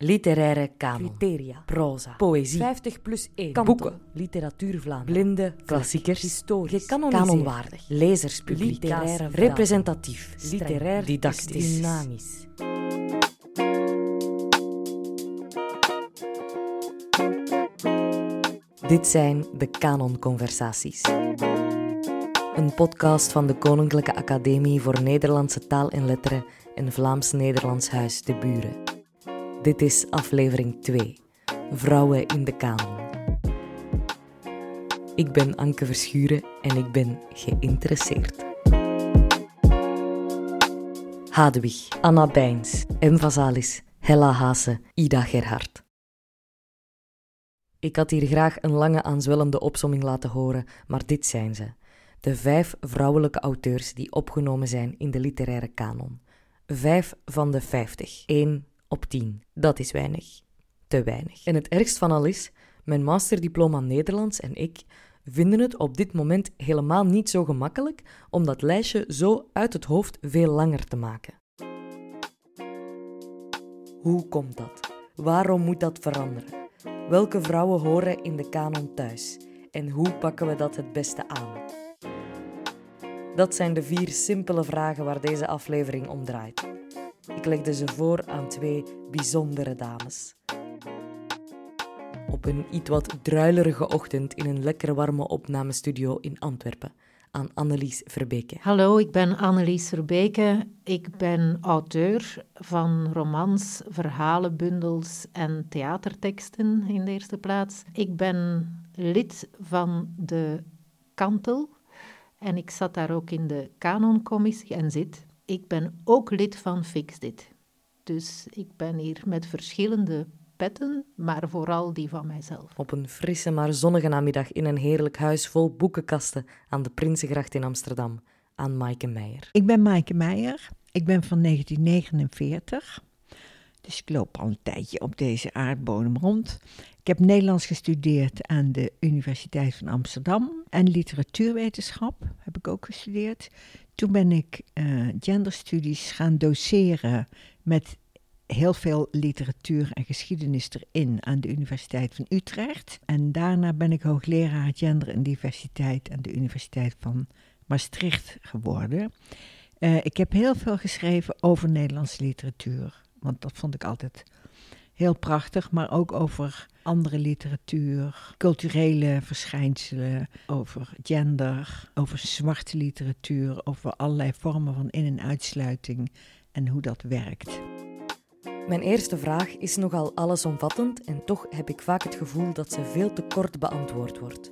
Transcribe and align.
Literaire 0.00 0.72
kanon. 0.76 1.16
Criteria. 1.16 1.62
Proza. 1.66 2.14
Poëzie. 2.16 2.58
50 2.58 3.02
plus 3.02 3.28
1. 3.34 3.64
Boeken. 3.64 4.00
Literatuur 4.12 4.80
Vlaanderen. 4.80 5.22
Blinde. 5.22 5.54
Klassiekers. 5.64 6.20
Historisch. 6.20 6.86
Kanonwaardig. 6.86 7.84
Lezerspubliek. 7.88 8.82
Literaire. 8.82 9.28
Representatief. 9.28 10.34
Literair. 10.50 11.04
Didactisch. 11.04 11.74
Dynamisch. 11.74 12.46
Dit 18.88 19.06
zijn 19.06 19.44
de 19.56 19.66
Kanonconversaties. 19.78 21.02
Een 22.54 22.74
podcast 22.74 23.32
van 23.32 23.46
de 23.46 23.54
Koninklijke 23.54 24.14
Academie 24.14 24.80
voor 24.80 25.02
Nederlandse 25.02 25.66
Taal 25.66 25.90
en 25.90 26.06
Letteren 26.06 26.44
en 26.74 26.92
Vlaams-Nederlands 26.92 27.90
Huis 27.90 28.22
de 28.22 28.34
Buren. 28.34 28.87
Dit 29.62 29.82
is 29.82 30.10
aflevering 30.10 30.82
2. 30.82 31.16
Vrouwen 31.72 32.26
in 32.26 32.44
de 32.44 32.56
kanon. 32.56 32.96
Ik 35.14 35.32
ben 35.32 35.54
Anke 35.54 35.86
Verschuren 35.86 36.42
en 36.62 36.76
ik 36.76 36.92
ben 36.92 37.18
geïnteresseerd. 37.32 38.44
Hadewig, 41.28 41.88
Anna 42.00 42.26
Bijns, 42.26 42.84
M. 43.00 43.16
Vazalis, 43.16 43.82
Hella 43.98 44.30
Haase, 44.30 44.80
Ida 44.94 45.20
Gerhard. 45.20 45.82
Ik 47.78 47.96
had 47.96 48.10
hier 48.10 48.26
graag 48.26 48.56
een 48.60 48.72
lange 48.72 49.02
aanzwellende 49.02 49.60
opsomming 49.60 50.02
laten 50.02 50.30
horen, 50.30 50.64
maar 50.86 51.06
dit 51.06 51.26
zijn 51.26 51.54
ze. 51.54 51.72
De 52.20 52.36
vijf 52.36 52.76
vrouwelijke 52.80 53.40
auteurs 53.40 53.94
die 53.94 54.12
opgenomen 54.12 54.68
zijn 54.68 54.94
in 54.98 55.10
de 55.10 55.20
literaire 55.20 55.68
kanon. 55.68 56.20
Vijf 56.66 57.14
van 57.24 57.50
de 57.50 57.60
vijftig. 57.60 58.22
Eén 58.26 58.66
op 58.88 59.04
tien. 59.04 59.42
Dat 59.54 59.78
is 59.78 59.92
weinig. 59.92 60.40
Te 60.86 61.02
weinig. 61.02 61.44
En 61.44 61.54
het 61.54 61.68
ergst 61.68 61.98
van 61.98 62.10
al 62.10 62.24
is, 62.24 62.52
mijn 62.84 63.04
masterdiploma 63.04 63.80
Nederlands 63.80 64.40
en 64.40 64.54
ik 64.54 64.82
vinden 65.24 65.60
het 65.60 65.76
op 65.76 65.96
dit 65.96 66.12
moment 66.12 66.50
helemaal 66.56 67.04
niet 67.04 67.30
zo 67.30 67.44
gemakkelijk 67.44 68.02
om 68.30 68.44
dat 68.44 68.62
lijstje 68.62 69.04
zo 69.08 69.48
uit 69.52 69.72
het 69.72 69.84
hoofd 69.84 70.18
veel 70.20 70.52
langer 70.52 70.84
te 70.84 70.96
maken. 70.96 71.34
Hoe 74.02 74.28
komt 74.28 74.56
dat? 74.56 74.92
Waarom 75.14 75.60
moet 75.60 75.80
dat 75.80 75.98
veranderen? 75.98 76.68
Welke 77.08 77.42
vrouwen 77.42 77.80
horen 77.80 78.22
in 78.22 78.36
de 78.36 78.48
kanon 78.48 78.94
thuis? 78.94 79.38
En 79.70 79.90
hoe 79.90 80.14
pakken 80.14 80.46
we 80.46 80.54
dat 80.54 80.76
het 80.76 80.92
beste 80.92 81.28
aan? 81.28 81.64
Dat 83.34 83.54
zijn 83.54 83.74
de 83.74 83.82
vier 83.82 84.08
simpele 84.08 84.64
vragen 84.64 85.04
waar 85.04 85.20
deze 85.20 85.46
aflevering 85.46 86.08
om 86.08 86.24
draait. 86.24 86.68
Ik 87.36 87.44
legde 87.44 87.74
ze 87.74 87.86
voor 87.86 88.26
aan 88.26 88.48
twee 88.48 88.84
bijzondere 89.10 89.74
dames. 89.74 90.34
Op 92.30 92.44
een 92.44 92.64
iets 92.70 92.90
wat 92.90 93.18
druilerige 93.22 93.88
ochtend 93.88 94.34
in 94.34 94.46
een 94.46 94.62
lekker 94.62 94.94
warme 94.94 95.28
opnamestudio 95.28 96.16
in 96.16 96.38
Antwerpen 96.38 96.92
aan 97.30 97.48
Annelies 97.54 98.02
Verbeke. 98.04 98.56
Hallo, 98.60 98.98
ik 98.98 99.10
ben 99.10 99.36
Annelies 99.36 99.88
Verbeke. 99.88 100.66
Ik 100.84 101.16
ben 101.16 101.58
auteur 101.60 102.44
van 102.54 103.12
romans, 103.12 103.82
verhalenbundels 103.88 105.26
en 105.32 105.66
theaterteksten 105.68 106.84
in 106.88 107.04
de 107.04 107.10
eerste 107.10 107.38
plaats. 107.38 107.82
Ik 107.92 108.16
ben 108.16 108.68
lid 108.94 109.48
van 109.60 110.14
de 110.16 110.62
Kantel 111.14 111.68
en 112.38 112.56
ik 112.56 112.70
zat 112.70 112.94
daar 112.94 113.10
ook 113.10 113.30
in 113.30 113.46
de 113.46 113.70
Kanoncommissie 113.78 114.76
en 114.76 114.90
zit. 114.90 115.26
Ik 115.48 115.68
ben 115.68 116.00
ook 116.04 116.30
lid 116.30 116.56
van 116.56 116.84
Fix 116.84 117.18
Dit. 117.18 117.52
Dus 118.02 118.46
ik 118.50 118.76
ben 118.76 118.96
hier 118.96 119.22
met 119.26 119.46
verschillende 119.46 120.26
petten, 120.56 121.04
maar 121.14 121.48
vooral 121.48 121.92
die 121.92 122.08
van 122.08 122.26
mijzelf. 122.26 122.72
Op 122.76 122.92
een 122.92 123.08
frisse 123.08 123.50
maar 123.50 123.72
zonnige 123.72 124.08
namiddag 124.08 124.52
in 124.52 124.64
een 124.64 124.76
heerlijk 124.76 125.16
huis 125.16 125.48
vol 125.48 125.76
boekenkasten 125.76 126.46
aan 126.68 126.82
de 126.82 126.90
Prinsengracht 126.90 127.54
in 127.54 127.64
Amsterdam, 127.64 128.20
aan 128.54 128.76
Maaike 128.76 129.06
Meijer. 129.06 129.48
Ik 129.52 129.66
ben 129.66 129.82
Maaike 129.82 130.14
Meijer. 130.14 130.68
Ik 130.92 131.04
ben 131.04 131.22
van 131.22 131.42
1949. 131.42 133.02
Dus 133.80 134.00
ik 134.00 134.08
loop 134.08 134.38
al 134.38 134.46
een 134.46 134.58
tijdje 134.62 135.00
op 135.00 135.16
deze 135.16 135.52
aardbodem 135.52 136.16
rond. 136.16 136.58
Ik 137.00 137.06
heb 137.06 137.18
Nederlands 137.18 137.66
gestudeerd 137.66 138.46
aan 138.46 138.72
de 138.72 138.92
Universiteit 139.00 139.74
van 139.74 139.88
Amsterdam. 139.88 140.64
En 140.68 140.90
literatuurwetenschap 140.90 142.22
heb 142.38 142.56
ik 142.56 142.68
ook 142.68 142.86
gestudeerd. 142.86 143.48
Toen 143.98 144.12
ben 144.12 144.32
ik 144.32 144.60
uh, 144.74 145.08
genderstudies 145.20 146.10
gaan 146.10 146.38
doseren 146.38 147.28
met 147.62 147.96
heel 148.46 148.74
veel 148.74 149.08
literatuur 149.10 149.90
en 149.92 150.04
geschiedenis 150.04 150.68
erin 150.70 151.26
aan 151.26 151.40
de 151.40 151.48
Universiteit 151.48 152.14
van 152.14 152.26
Utrecht. 152.28 152.98
En 153.04 153.32
daarna 153.32 153.72
ben 153.72 153.92
ik 153.92 154.02
hoogleraar 154.02 154.72
gender 154.74 155.08
en 155.08 155.22
diversiteit 155.22 156.10
aan 156.10 156.22
de 156.22 156.34
Universiteit 156.34 156.96
van 157.00 157.26
Maastricht 157.66 158.36
geworden. 158.40 159.12
Uh, 159.78 159.96
ik 159.96 160.16
heb 160.16 160.32
heel 160.32 160.54
veel 160.54 160.78
geschreven 160.78 161.42
over 161.42 161.68
Nederlandse 161.68 162.24
literatuur, 162.24 163.02
want 163.20 163.40
dat 163.40 163.52
vond 163.54 163.74
ik 163.74 163.84
altijd 163.84 164.24
heel 164.98 165.18
prachtig, 165.18 165.70
maar 165.70 165.90
ook 165.90 166.12
over 166.12 166.66
andere 166.82 167.18
literatuur, 167.18 168.34
culturele 168.36 169.18
verschijnselen, 169.22 170.28
over 170.46 170.92
gender, 171.02 171.90
over 171.94 172.18
zwarte 172.18 172.76
literatuur, 172.76 173.60
over 173.64 173.92
allerlei 173.92 174.32
vormen 174.38 174.74
van 174.74 174.88
in- 174.88 175.18
en 175.18 175.20
uitsluiting 175.20 176.12
en 176.52 176.68
hoe 176.68 176.80
dat 176.80 177.02
werkt. 177.02 177.60
Mijn 178.68 178.80
eerste 178.80 179.16
vraag 179.18 179.56
is 179.56 179.76
nogal 179.76 180.12
allesomvattend 180.14 181.04
en 181.04 181.24
toch 181.24 181.46
heb 181.50 181.68
ik 181.68 181.80
vaak 181.82 182.02
het 182.02 182.14
gevoel 182.14 182.52
dat 182.52 182.72
ze 182.72 182.84
veel 182.84 183.12
te 183.12 183.22
kort 183.22 183.58
beantwoord 183.58 184.18
wordt. 184.18 184.50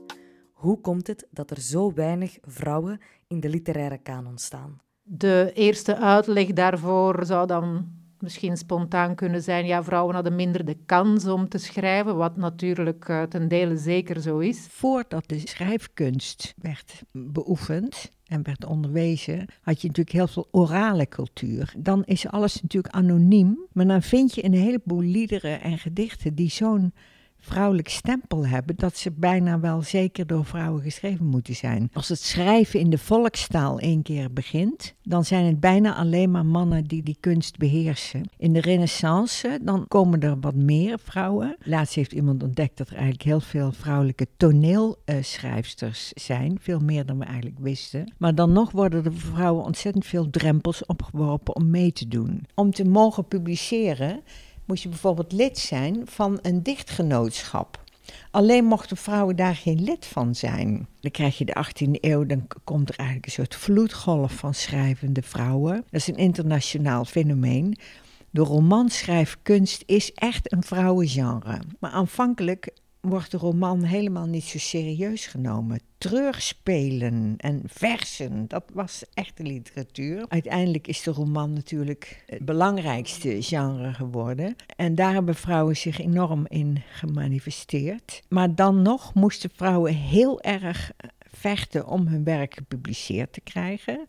Hoe 0.52 0.80
komt 0.80 1.06
het 1.06 1.26
dat 1.30 1.50
er 1.50 1.60
zo 1.60 1.92
weinig 1.92 2.38
vrouwen 2.42 3.00
in 3.26 3.40
de 3.40 3.48
literaire 3.48 3.98
kanon 3.98 4.38
staan? 4.38 4.80
De 5.02 5.50
eerste 5.54 5.96
uitleg 5.98 6.52
daarvoor 6.52 7.26
zou 7.26 7.46
dan 7.46 7.94
misschien 8.20 8.56
spontaan 8.56 9.14
kunnen 9.14 9.42
zijn, 9.42 9.66
ja, 9.66 9.84
vrouwen 9.84 10.14
hadden 10.14 10.34
minder 10.34 10.64
de 10.64 10.76
kans 10.86 11.26
om 11.26 11.48
te 11.48 11.58
schrijven, 11.58 12.16
wat 12.16 12.36
natuurlijk 12.36 13.08
uh, 13.08 13.22
ten 13.22 13.48
dele 13.48 13.76
zeker 13.76 14.20
zo 14.20 14.38
is. 14.38 14.66
Voordat 14.70 15.28
de 15.28 15.38
schrijfkunst 15.38 16.54
werd 16.56 17.02
beoefend 17.12 18.10
en 18.26 18.42
werd 18.42 18.64
onderwezen, 18.64 19.46
had 19.60 19.80
je 19.80 19.86
natuurlijk 19.86 20.16
heel 20.16 20.26
veel 20.28 20.48
orale 20.50 21.08
cultuur. 21.08 21.72
Dan 21.78 22.04
is 22.04 22.26
alles 22.28 22.62
natuurlijk 22.62 22.94
anoniem, 22.94 23.58
maar 23.72 23.86
dan 23.86 24.02
vind 24.02 24.34
je 24.34 24.44
een 24.44 24.54
heleboel 24.54 25.00
liederen 25.00 25.60
en 25.60 25.78
gedichten 25.78 26.34
die 26.34 26.50
zo'n 26.50 26.92
vrouwelijk 27.38 27.88
stempel 27.88 28.46
hebben, 28.46 28.76
dat 28.76 28.96
ze 28.96 29.10
bijna 29.10 29.60
wel 29.60 29.82
zeker 29.82 30.26
door 30.26 30.44
vrouwen 30.44 30.82
geschreven 30.82 31.26
moeten 31.26 31.54
zijn. 31.54 31.90
Als 31.92 32.08
het 32.08 32.20
schrijven 32.20 32.80
in 32.80 32.90
de 32.90 32.98
volkstaal 32.98 33.78
één 33.78 34.02
keer 34.02 34.32
begint, 34.32 34.94
dan 35.02 35.24
zijn 35.24 35.44
het 35.44 35.60
bijna 35.60 35.94
alleen 35.94 36.30
maar 36.30 36.46
mannen 36.46 36.84
die 36.84 37.02
die 37.02 37.16
kunst 37.20 37.58
beheersen. 37.58 38.30
In 38.36 38.52
de 38.52 38.60
renaissance, 38.60 39.58
dan 39.62 39.88
komen 39.88 40.20
er 40.20 40.40
wat 40.40 40.54
meer 40.54 40.98
vrouwen. 40.98 41.56
Laatst 41.60 41.94
heeft 41.94 42.12
iemand 42.12 42.42
ontdekt 42.42 42.76
dat 42.76 42.88
er 42.88 42.94
eigenlijk 42.94 43.24
heel 43.24 43.40
veel 43.40 43.72
vrouwelijke 43.72 44.26
toneelschrijfsters 44.36 46.12
zijn, 46.12 46.58
veel 46.60 46.80
meer 46.80 47.06
dan 47.06 47.18
we 47.18 47.24
eigenlijk 47.24 47.58
wisten. 47.58 48.12
Maar 48.18 48.34
dan 48.34 48.52
nog 48.52 48.70
worden 48.70 49.04
voor 49.04 49.34
vrouwen 49.34 49.64
ontzettend 49.64 50.06
veel 50.06 50.30
drempels 50.30 50.86
opgeworpen 50.86 51.56
om 51.56 51.70
mee 51.70 51.92
te 51.92 52.08
doen. 52.08 52.46
Om 52.54 52.70
te 52.70 52.84
mogen 52.84 53.28
publiceren 53.28 54.22
moest 54.66 54.82
je 54.82 54.88
bijvoorbeeld 54.88 55.32
lid 55.32 55.58
zijn 55.58 56.02
van 56.04 56.38
een 56.42 56.62
dichtgenootschap. 56.62 57.84
Alleen 58.30 58.64
mochten 58.64 58.96
vrouwen 58.96 59.36
daar 59.36 59.54
geen 59.54 59.82
lid 59.82 60.06
van 60.06 60.34
zijn. 60.34 60.86
Dan 61.00 61.10
krijg 61.10 61.38
je 61.38 61.44
de 61.44 61.64
18e 61.66 61.90
eeuw, 62.00 62.26
dan 62.26 62.46
komt 62.64 62.88
er 62.88 62.96
eigenlijk 62.96 63.26
een 63.26 63.32
soort 63.32 63.54
vloedgolf 63.54 64.32
van 64.32 64.54
schrijvende 64.54 65.22
vrouwen. 65.22 65.74
Dat 65.74 66.00
is 66.00 66.06
een 66.06 66.16
internationaal 66.16 67.04
fenomeen. 67.04 67.76
De 68.30 68.40
romanschrijfkunst 68.40 69.82
is 69.86 70.12
echt 70.12 70.52
een 70.52 70.62
vrouwengenre. 70.62 71.60
Maar 71.80 71.90
aanvankelijk 71.90 72.70
wordt 73.08 73.30
de 73.30 73.36
roman 73.36 73.82
helemaal 73.82 74.26
niet 74.26 74.44
zo 74.44 74.58
serieus 74.58 75.26
genomen. 75.26 75.80
Treurspelen 75.98 77.34
en 77.36 77.62
versen, 77.66 78.48
dat 78.48 78.64
was 78.72 79.04
echte 79.14 79.42
literatuur. 79.42 80.24
Uiteindelijk 80.28 80.86
is 80.86 81.02
de 81.02 81.10
roman 81.10 81.52
natuurlijk 81.52 82.24
het 82.26 82.44
belangrijkste 82.44 83.42
genre 83.42 83.92
geworden. 83.92 84.56
En 84.76 84.94
daar 84.94 85.12
hebben 85.12 85.34
vrouwen 85.34 85.76
zich 85.76 85.98
enorm 85.98 86.44
in 86.48 86.82
gemanifesteerd. 86.90 88.22
Maar 88.28 88.54
dan 88.54 88.82
nog 88.82 89.14
moesten 89.14 89.50
vrouwen 89.54 89.94
heel 89.94 90.40
erg 90.40 90.90
vechten 91.18 91.86
om 91.86 92.06
hun 92.06 92.24
werk 92.24 92.54
gepubliceerd 92.54 93.32
te 93.32 93.40
krijgen 93.40 94.06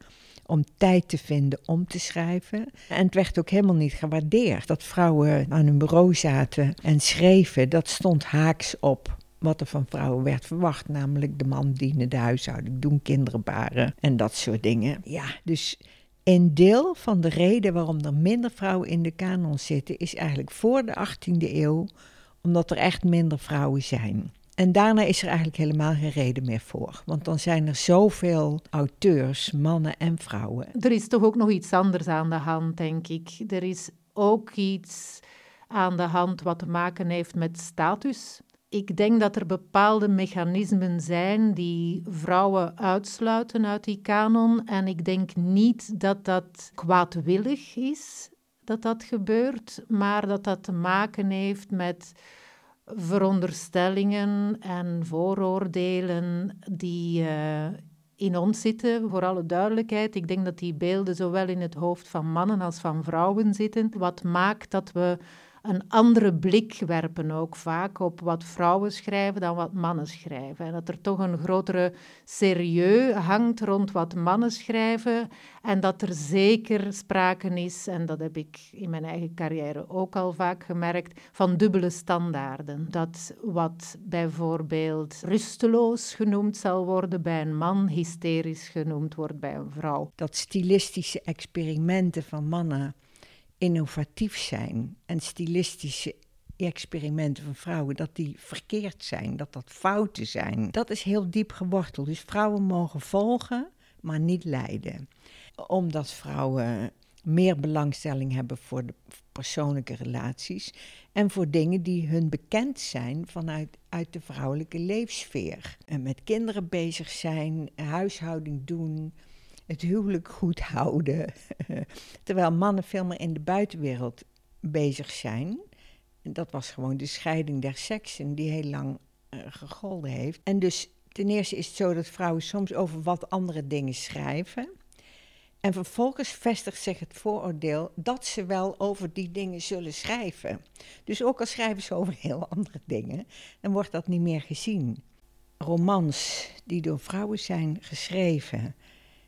om 0.47 0.63
tijd 0.77 1.07
te 1.07 1.17
vinden 1.17 1.59
om 1.65 1.87
te 1.87 1.99
schrijven. 1.99 2.65
En 2.89 3.05
het 3.05 3.15
werd 3.15 3.39
ook 3.39 3.49
helemaal 3.49 3.75
niet 3.75 3.93
gewaardeerd 3.93 4.67
dat 4.67 4.83
vrouwen 4.83 5.45
aan 5.49 5.65
hun 5.65 5.77
bureau 5.77 6.15
zaten 6.15 6.73
en 6.81 6.99
schreven. 6.99 7.69
Dat 7.69 7.87
stond 7.87 8.23
haaks 8.23 8.79
op 8.79 9.17
wat 9.37 9.61
er 9.61 9.67
van 9.67 9.85
vrouwen 9.89 10.23
werd 10.23 10.45
verwacht, 10.45 10.87
namelijk 10.87 11.39
de 11.39 11.45
man 11.45 11.73
dienen 11.73 12.09
de 12.09 12.17
huishouding 12.17 12.81
doen, 12.81 13.01
kinderen 13.01 13.43
baren 13.43 13.95
en 13.99 14.17
dat 14.17 14.35
soort 14.35 14.63
dingen. 14.63 15.01
Ja, 15.03 15.25
dus 15.43 15.79
een 16.23 16.53
deel 16.53 16.95
van 16.95 17.21
de 17.21 17.29
reden 17.29 17.73
waarom 17.73 17.99
er 17.99 18.13
minder 18.13 18.51
vrouwen 18.51 18.89
in 18.89 19.03
de 19.03 19.11
kanon 19.11 19.59
zitten, 19.59 19.97
is 19.97 20.15
eigenlijk 20.15 20.51
voor 20.51 20.85
de 20.85 21.07
18e 21.07 21.53
eeuw, 21.53 21.87
omdat 22.41 22.71
er 22.71 22.77
echt 22.77 23.03
minder 23.03 23.39
vrouwen 23.39 23.83
zijn. 23.83 24.31
En 24.57 24.71
daarna 24.71 25.01
is 25.01 25.21
er 25.21 25.27
eigenlijk 25.27 25.57
helemaal 25.57 25.93
geen 25.93 26.09
reden 26.09 26.45
meer 26.45 26.59
voor. 26.59 27.01
Want 27.05 27.25
dan 27.25 27.39
zijn 27.39 27.67
er 27.67 27.75
zoveel 27.75 28.61
auteurs, 28.69 29.51
mannen 29.51 29.97
en 29.97 30.17
vrouwen. 30.17 30.67
Er 30.79 30.91
is 30.91 31.07
toch 31.07 31.23
ook 31.23 31.35
nog 31.35 31.49
iets 31.49 31.73
anders 31.73 32.07
aan 32.07 32.29
de 32.29 32.35
hand, 32.35 32.77
denk 32.77 33.07
ik. 33.07 33.29
Er 33.47 33.63
is 33.63 33.89
ook 34.13 34.51
iets 34.51 35.19
aan 35.67 35.97
de 35.97 36.03
hand 36.03 36.41
wat 36.41 36.59
te 36.59 36.67
maken 36.67 37.09
heeft 37.09 37.35
met 37.35 37.59
status. 37.59 38.41
Ik 38.69 38.97
denk 38.97 39.19
dat 39.19 39.35
er 39.35 39.45
bepaalde 39.45 40.07
mechanismen 40.07 41.01
zijn 41.01 41.53
die 41.53 42.03
vrouwen 42.05 42.77
uitsluiten 42.77 43.65
uit 43.65 43.83
die 43.83 44.01
kanon. 44.01 44.65
En 44.65 44.87
ik 44.87 45.05
denk 45.05 45.35
niet 45.35 45.99
dat 45.99 46.25
dat 46.25 46.71
kwaadwillig 46.75 47.75
is 47.75 48.29
dat 48.63 48.81
dat 48.81 49.03
gebeurt, 49.03 49.83
maar 49.87 50.27
dat 50.27 50.43
dat 50.43 50.63
te 50.63 50.71
maken 50.71 51.29
heeft 51.29 51.71
met 51.71 52.11
veronderstellingen 52.95 54.59
en 54.59 55.05
vooroordelen 55.05 56.57
die 56.71 57.21
uh, 57.21 57.65
in 58.15 58.37
ons 58.37 58.61
zitten. 58.61 59.09
Voor 59.09 59.25
alle 59.25 59.45
duidelijkheid, 59.45 60.15
ik 60.15 60.27
denk 60.27 60.45
dat 60.45 60.57
die 60.57 60.73
beelden 60.73 61.15
zowel 61.15 61.47
in 61.47 61.61
het 61.61 61.73
hoofd 61.73 62.07
van 62.07 62.31
mannen 62.31 62.61
als 62.61 62.79
van 62.79 63.03
vrouwen 63.03 63.53
zitten. 63.53 63.91
Wat 63.97 64.23
maakt 64.23 64.71
dat 64.71 64.91
we 64.91 65.17
een 65.67 65.83
andere 65.87 66.33
blik 66.33 66.81
werpen 66.85 67.31
ook 67.31 67.55
vaak 67.55 67.99
op 67.99 68.19
wat 68.19 68.43
vrouwen 68.43 68.91
schrijven 68.91 69.41
dan 69.41 69.55
wat 69.55 69.73
mannen 69.73 70.07
schrijven. 70.07 70.65
En 70.65 70.71
dat 70.71 70.89
er 70.89 71.01
toch 71.01 71.19
een 71.19 71.37
grotere 71.37 71.93
serieus 72.23 73.13
hangt 73.13 73.61
rond 73.61 73.91
wat 73.91 74.15
mannen 74.15 74.51
schrijven 74.51 75.29
en 75.61 75.79
dat 75.79 76.01
er 76.01 76.13
zeker 76.13 76.93
sprake 76.93 77.47
is, 77.47 77.87
en 77.87 78.05
dat 78.05 78.19
heb 78.19 78.37
ik 78.37 78.69
in 78.71 78.89
mijn 78.89 79.03
eigen 79.03 79.33
carrière 79.33 79.89
ook 79.89 80.15
al 80.15 80.33
vaak 80.33 80.63
gemerkt, 80.63 81.21
van 81.31 81.57
dubbele 81.57 81.89
standaarden. 81.89 82.87
Dat 82.89 83.35
wat 83.41 83.97
bijvoorbeeld 83.99 85.21
rusteloos 85.25 86.13
genoemd 86.13 86.57
zal 86.57 86.85
worden 86.85 87.21
bij 87.21 87.41
een 87.41 87.57
man, 87.57 87.87
hysterisch 87.87 88.69
genoemd 88.69 89.15
wordt 89.15 89.39
bij 89.39 89.55
een 89.55 89.71
vrouw. 89.71 90.11
Dat 90.15 90.35
stilistische 90.35 91.21
experimenten 91.21 92.23
van 92.23 92.47
mannen 92.47 92.95
innovatief 93.57 94.37
zijn 94.37 94.97
en 95.05 95.19
stilistische 95.19 96.15
experimenten 96.55 97.43
van 97.43 97.55
vrouwen, 97.55 97.95
dat 97.95 98.15
die 98.15 98.35
verkeerd 98.37 99.03
zijn, 99.03 99.37
dat 99.37 99.53
dat 99.53 99.69
fouten 99.71 100.27
zijn. 100.27 100.71
Dat 100.71 100.89
is 100.89 101.01
heel 101.01 101.29
diep 101.29 101.51
geworteld. 101.51 102.07
Dus 102.07 102.19
vrouwen 102.19 102.63
mogen 102.63 103.01
volgen, 103.01 103.69
maar 104.01 104.19
niet 104.19 104.43
leiden. 104.43 105.09
Omdat 105.67 106.11
vrouwen 106.11 106.91
meer 107.23 107.59
belangstelling 107.59 108.33
hebben 108.33 108.57
voor 108.57 108.85
de 108.85 108.93
persoonlijke 109.31 109.95
relaties 109.95 110.73
en 111.11 111.29
voor 111.29 111.49
dingen 111.49 111.83
die 111.83 112.07
hun 112.07 112.29
bekend 112.29 112.79
zijn 112.79 113.27
vanuit 113.27 113.77
uit 113.89 114.13
de 114.13 114.21
vrouwelijke 114.21 114.79
leefsfeer. 114.79 115.77
En 115.85 116.01
met 116.01 116.23
kinderen 116.23 116.69
bezig 116.69 117.09
zijn, 117.09 117.69
huishouding 117.75 118.61
doen, 118.65 119.13
het 119.67 119.81
huwelijk 119.81 120.27
goed 120.27 120.59
houden. 120.59 121.33
Terwijl 122.23 122.51
mannen 122.51 122.83
veel 122.83 123.05
meer 123.05 123.19
in 123.19 123.33
de 123.33 123.39
buitenwereld 123.39 124.23
bezig 124.59 125.11
zijn. 125.11 125.59
Dat 126.21 126.51
was 126.51 126.71
gewoon 126.71 126.97
de 126.97 127.05
scheiding 127.05 127.61
der 127.61 127.77
seksen 127.77 128.35
die 128.35 128.51
heel 128.51 128.69
lang 128.69 128.97
uh, 129.29 129.39
gegolden 129.49 130.11
heeft. 130.11 130.39
En 130.43 130.59
dus 130.59 130.89
ten 131.11 131.29
eerste 131.29 131.55
is 131.55 131.67
het 131.67 131.75
zo 131.75 131.93
dat 131.93 132.07
vrouwen 132.07 132.41
soms 132.41 132.73
over 132.73 133.01
wat 133.01 133.29
andere 133.29 133.67
dingen 133.67 133.93
schrijven. 133.93 134.69
En 135.59 135.73
vervolgens 135.73 136.29
vestigt 136.29 136.81
zich 136.81 136.99
het 136.99 137.13
vooroordeel 137.13 137.91
dat 137.95 138.25
ze 138.25 138.45
wel 138.45 138.79
over 138.79 139.13
die 139.13 139.31
dingen 139.31 139.61
zullen 139.61 139.93
schrijven. 139.93 140.61
Dus 141.03 141.23
ook 141.23 141.39
al 141.39 141.45
schrijven 141.45 141.83
ze 141.83 141.93
over 141.93 142.15
heel 142.19 142.47
andere 142.47 142.81
dingen, 142.85 143.27
dan 143.61 143.71
wordt 143.71 143.91
dat 143.91 144.07
niet 144.07 144.21
meer 144.21 144.41
gezien. 144.41 145.03
Romans 145.57 146.49
die 146.65 146.81
door 146.81 146.99
vrouwen 146.99 147.39
zijn 147.39 147.77
geschreven, 147.81 148.75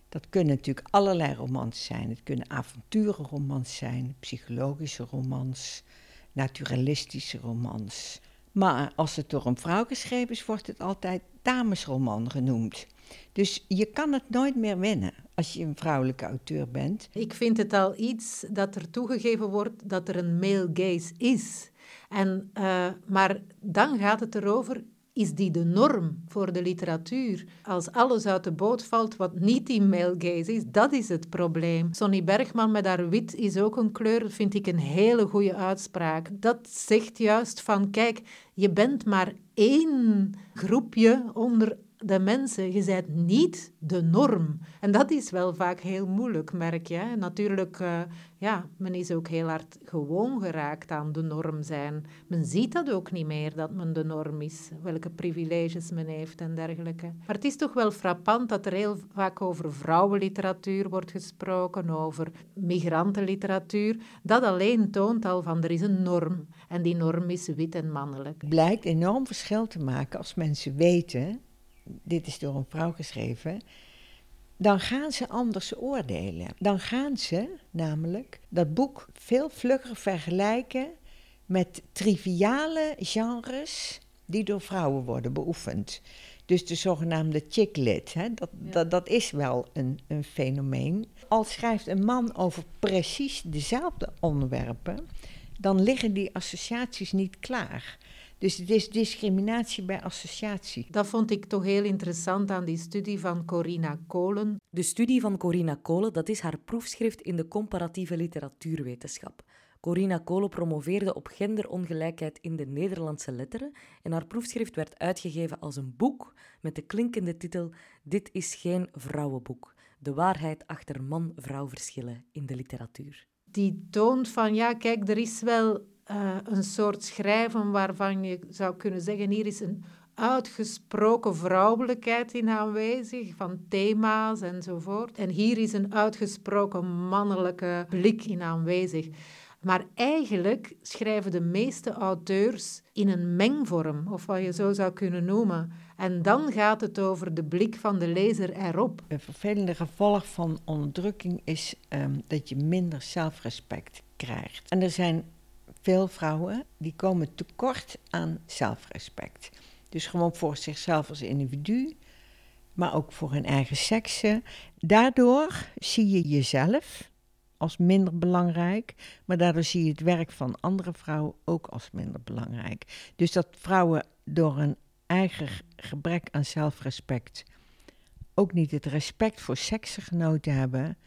dat 0.10 0.30
kunnen 0.30 0.56
natuurlijk 0.56 0.88
allerlei 0.90 1.34
romans 1.34 1.86
zijn. 1.86 2.10
Het 2.10 2.24
kunnen 2.24 2.50
avonturenromans 2.50 3.78
zijn, 3.78 4.16
psychologische 4.20 5.08
romans, 5.12 5.84
naturalistische 6.32 7.38
romans. 7.38 8.20
Maar 8.52 8.92
als 8.96 9.16
het 9.16 9.30
door 9.30 9.46
een 9.46 9.58
vrouw 9.58 9.86
geschreven 9.86 10.30
is, 10.30 10.46
wordt 10.46 10.68
het 10.68 10.80
altijd 10.80 11.22
damesroman 11.42 12.32
genoemd. 12.32 12.88
Dus 13.32 13.66
je 13.68 13.86
kan 13.86 14.14
het 14.14 14.30
nooit 14.30 14.56
meer 14.56 14.80
winnen 14.80 15.14
als 15.34 15.54
je 15.54 15.64
een 15.64 15.76
vrouwelijke 15.76 16.26
auteur 16.26 16.70
bent. 16.70 17.10
Ik 17.12 17.34
vind 17.34 17.58
het 17.58 17.74
al 17.74 17.94
iets 17.98 18.46
dat 18.50 18.76
er 18.76 18.90
toegegeven 18.90 19.50
wordt 19.50 19.90
dat 19.90 20.10
er 20.10 20.16
een 20.16 20.40
male 20.40 20.70
gaze 20.74 21.14
is. 21.18 21.72
En, 22.10 22.52
uh, 22.54 22.88
maar 23.08 23.42
dan 23.60 23.98
gaat 23.98 24.20
het 24.20 24.36
erover, 24.36 24.84
is 25.20 25.34
die 25.34 25.52
de 25.52 25.64
norm 25.66 26.24
voor 26.28 26.52
de 26.52 26.62
literatuur. 26.62 27.46
Als 27.64 27.92
alles 27.92 28.26
uit 28.26 28.44
de 28.44 28.52
boot 28.52 28.84
valt 28.84 29.16
wat 29.16 29.40
niet 29.40 29.68
die 29.68 29.82
male 29.82 30.16
gaze 30.18 30.54
is, 30.54 30.64
dat 30.66 30.94
is 30.94 31.10
het 31.10 31.30
probleem. 31.30 31.94
Sonny 31.94 32.24
Bergman 32.24 32.72
met 32.72 32.86
haar 32.86 33.10
wit 33.10 33.36
is 33.36 33.58
ook 33.58 33.78
een 33.78 33.92
kleur, 33.92 34.32
vind 34.32 34.54
ik 34.54 34.68
een 34.68 34.80
hele 34.80 35.26
goede 35.26 35.56
uitspraak. 35.56 36.30
Dat 36.32 36.70
zegt 36.70 37.18
juist 37.18 37.62
van, 37.62 37.90
kijk, 37.90 38.22
je 38.54 38.70
bent 38.70 39.06
maar 39.06 39.34
één 39.54 40.32
groepje 40.54 41.24
onder 41.34 41.78
de 42.06 42.20
mensen, 42.20 42.72
je 42.72 42.84
bent 42.86 43.16
niet 43.16 43.74
de 43.80 44.02
norm. 44.02 44.60
En 44.80 44.92
dat 44.92 45.12
is 45.12 45.30
wel 45.30 45.54
vaak 45.54 45.80
heel 45.80 46.08
moeilijk, 46.08 46.54
merk 46.54 46.88
je. 46.88 47.16
Natuurlijk, 47.18 47.80
uh, 47.80 48.02
ja, 48.38 48.66
men 48.78 48.94
is 48.94 49.12
ook 49.12 49.28
heel 49.28 49.48
hard 49.48 49.78
gewoon 49.84 50.42
geraakt 50.42 50.92
aan 50.92 51.12
de 51.12 51.22
norm 51.22 51.64
zijn. 51.64 52.06
Men 52.28 52.46
ziet 52.46 52.72
dat 52.72 52.92
ook 52.92 53.12
niet 53.12 53.26
meer, 53.26 53.56
dat 53.56 53.72
men 53.72 53.94
de 53.94 54.04
norm 54.04 54.42
is, 54.42 54.70
welke 54.82 55.10
privileges 55.10 55.92
men 55.92 56.08
heeft 56.08 56.42
en 56.42 56.56
dergelijke. 56.56 57.14
Maar 57.26 57.36
het 57.36 57.46
is 57.46 57.56
toch 57.56 57.74
wel 57.74 57.92
frappant 57.92 58.50
dat 58.50 58.66
er 58.66 58.74
heel 58.74 58.98
vaak 59.14 59.42
over 59.42 59.74
vrouwenliteratuur 59.74 60.90
wordt 60.90 61.12
gesproken, 61.12 61.90
over 61.90 62.32
migrantenliteratuur. 62.54 63.98
Dat 64.24 64.44
alleen 64.44 64.92
toont 64.92 65.26
al 65.26 65.42
van 65.42 65.64
er 65.64 65.72
is 65.72 65.82
een 65.82 66.04
norm. 66.04 66.48
En 66.68 66.82
die 66.82 66.96
norm 66.96 67.30
is 67.30 67.48
wit 67.48 67.76
en 67.76 67.92
mannelijk. 67.92 68.50
Blijkt 68.50 68.86
enorm 68.86 69.28
verschil 69.28 69.68
te 69.68 69.80
maken 69.80 70.18
als 70.18 70.34
mensen 70.34 70.76
weten 70.76 71.40
dit 72.04 72.28
is 72.28 72.40
door 72.40 72.56
een 72.56 72.66
vrouw 72.70 72.92
geschreven, 72.92 73.62
dan 74.58 74.80
gaan 74.80 75.12
ze 75.12 75.28
anders 75.28 75.78
oordelen. 75.78 76.48
Dan 76.58 76.80
gaan 76.80 77.18
ze 77.18 77.56
namelijk 77.70 78.40
dat 78.50 78.74
boek 78.74 79.08
veel 79.14 79.50
vlugger 79.50 79.96
vergelijken 79.96 80.88
met 81.46 81.82
triviale 81.92 82.96
genres 82.98 84.00
die 84.26 84.44
door 84.44 84.62
vrouwen 84.62 85.04
worden 85.04 85.34
beoefend. 85.34 86.02
Dus 86.46 86.66
de 86.66 86.76
zogenaamde 86.76 87.46
chicklit, 87.50 88.14
hè, 88.14 88.34
dat, 88.34 88.50
dat, 88.52 88.92
dat 88.92 89.08
is 89.08 89.32
wel 89.32 89.68
een, 89.74 90.00
een 90.08 90.24
fenomeen. 90.24 91.08
Al 91.28 91.44
schrijft 91.44 91.88
een 91.88 92.06
man 92.06 92.36
over 92.36 92.64
precies 92.80 93.42
dezelfde 93.46 94.10
onderwerpen, 94.20 95.08
dan 95.60 95.84
liggen 95.84 96.14
die 96.14 96.36
associaties 96.36 97.12
niet 97.12 97.40
klaar. 97.40 97.98
Dus 98.40 98.58
het 98.58 98.70
is 98.70 98.90
discriminatie 98.90 99.84
bij 99.84 100.02
associatie. 100.02 100.88
Dat 100.90 101.08
vond 101.08 101.32
ik 101.32 101.46
toch 101.46 101.64
heel 101.64 101.84
interessant 101.84 102.52
aan 102.52 102.66
die 102.66 102.78
studie 102.78 103.20
van 103.20 103.46
Corina 103.46 104.00
Kolen. 104.08 104.62
De 104.70 104.82
studie 104.82 105.22
van 105.22 105.38
Corina 105.38 105.80
Kolen, 105.82 106.14
dat 106.14 106.30
is 106.30 106.40
haar 106.40 106.58
proefschrift 106.58 107.22
in 107.22 107.36
de 107.36 107.48
comparatieve 107.48 108.18
literatuurwetenschap. 108.18 109.44
Corina 109.80 110.18
Kolen 110.18 110.50
promoveerde 110.50 111.14
op 111.14 111.28
genderongelijkheid 111.28 112.38
in 112.42 112.56
de 112.56 112.66
Nederlandse 112.66 113.32
letteren 113.32 113.72
en 114.02 114.12
haar 114.12 114.26
proefschrift 114.26 114.76
werd 114.76 115.00
uitgegeven 115.00 115.60
als 115.60 115.76
een 115.76 115.94
boek 115.98 116.34
met 116.62 116.76
de 116.76 116.82
klinkende 116.82 117.38
titel 117.38 117.72
Dit 118.04 118.30
is 118.32 118.56
geen 118.56 118.90
vrouwenboek. 118.92 119.74
De 119.98 120.14
waarheid 120.14 120.68
achter 120.68 121.04
man-vrouw 121.04 121.70
verschillen 121.70 122.26
in 122.32 122.46
de 122.46 122.56
literatuur. 122.56 123.28
Die 123.44 123.88
toont 123.90 124.28
van, 124.28 124.56
ja 124.56 124.74
kijk, 124.74 125.10
er 125.10 125.18
is 125.18 125.42
wel 125.42 125.88
uh, 126.12 126.36
een 126.44 126.64
soort 126.64 127.04
schrijven 127.04 127.72
waarvan 127.72 128.24
je 128.24 128.40
zou 128.50 128.76
kunnen 128.76 129.02
zeggen, 129.02 129.30
hier 129.30 129.46
is 129.46 129.60
een 129.60 129.84
uitgesproken 130.14 131.36
vrouwelijkheid 131.36 132.34
in 132.34 132.50
aanwezig, 132.50 133.36
van 133.36 133.60
thema's 133.70 134.42
enzovoort. 134.42 135.18
En 135.18 135.30
hier 135.30 135.58
is 135.58 135.74
een 135.74 135.94
uitgesproken 135.94 137.08
mannelijke 137.08 137.86
blik 137.90 138.26
in 138.26 138.42
aanwezig. 138.42 139.08
Maar 139.62 139.86
eigenlijk 139.94 140.76
schrijven 140.82 141.32
de 141.32 141.42
meeste 141.42 141.92
auteurs 141.92 142.82
in 142.94 143.10
een 143.10 143.36
mengvorm, 143.36 144.08
of 144.08 144.26
wat 144.26 144.42
je 144.42 144.54
zo 144.54 144.74
zou 144.74 144.92
kunnen 144.94 145.26
noemen. 145.26 145.72
En 145.98 146.22
dan 146.22 146.52
gaat 146.52 146.82
het 146.82 147.00
over 147.00 147.34
de 147.34 147.44
blik 147.44 147.76
van 147.76 148.00
de 148.00 148.08
lezer 148.08 148.54
erop. 148.54 149.02
Een 149.08 149.20
vervelende 149.20 149.76
gevolg 149.76 150.28
van 150.28 150.60
onderdrukking 150.66 151.42
is 151.44 151.76
um, 151.90 152.22
dat 152.28 152.50
je 152.50 152.56
minder 152.56 153.02
zelfrespect 153.02 154.02
krijgt. 154.16 154.70
En 154.70 154.82
er 154.82 154.90
zijn 154.90 155.24
veel 155.90 156.08
vrouwen 156.08 156.64
die 156.78 156.94
komen 156.96 157.36
tekort 157.36 157.98
aan 158.10 158.40
zelfrespect. 158.46 159.50
Dus 159.90 160.08
gewoon 160.08 160.36
voor 160.36 160.58
zichzelf 160.58 161.10
als 161.10 161.22
individu, 161.22 161.98
maar 162.74 162.94
ook 162.94 163.12
voor 163.12 163.32
hun 163.32 163.46
eigen 163.46 163.76
seksen. 163.76 164.44
Daardoor 164.78 165.66
zie 165.76 166.10
je 166.10 166.22
jezelf 166.28 167.12
als 167.58 167.78
minder 167.78 168.18
belangrijk, 168.18 168.96
maar 169.26 169.38
daardoor 169.38 169.64
zie 169.64 169.84
je 169.84 169.90
het 169.90 170.00
werk 170.00 170.32
van 170.32 170.60
andere 170.60 170.94
vrouwen 170.94 171.34
ook 171.46 171.68
als 171.68 171.90
minder 171.92 172.22
belangrijk. 172.24 173.12
Dus 173.16 173.32
dat 173.32 173.48
vrouwen 173.52 174.06
door 174.24 174.58
een 174.58 174.76
eigen 175.06 175.50
gebrek 175.76 176.28
aan 176.32 176.46
zelfrespect 176.46 177.44
ook 178.34 178.54
niet 178.54 178.72
het 178.72 178.86
respect 178.86 179.42
voor 179.42 179.58
seksgenoten 179.58 180.54
hebben, 180.54 180.98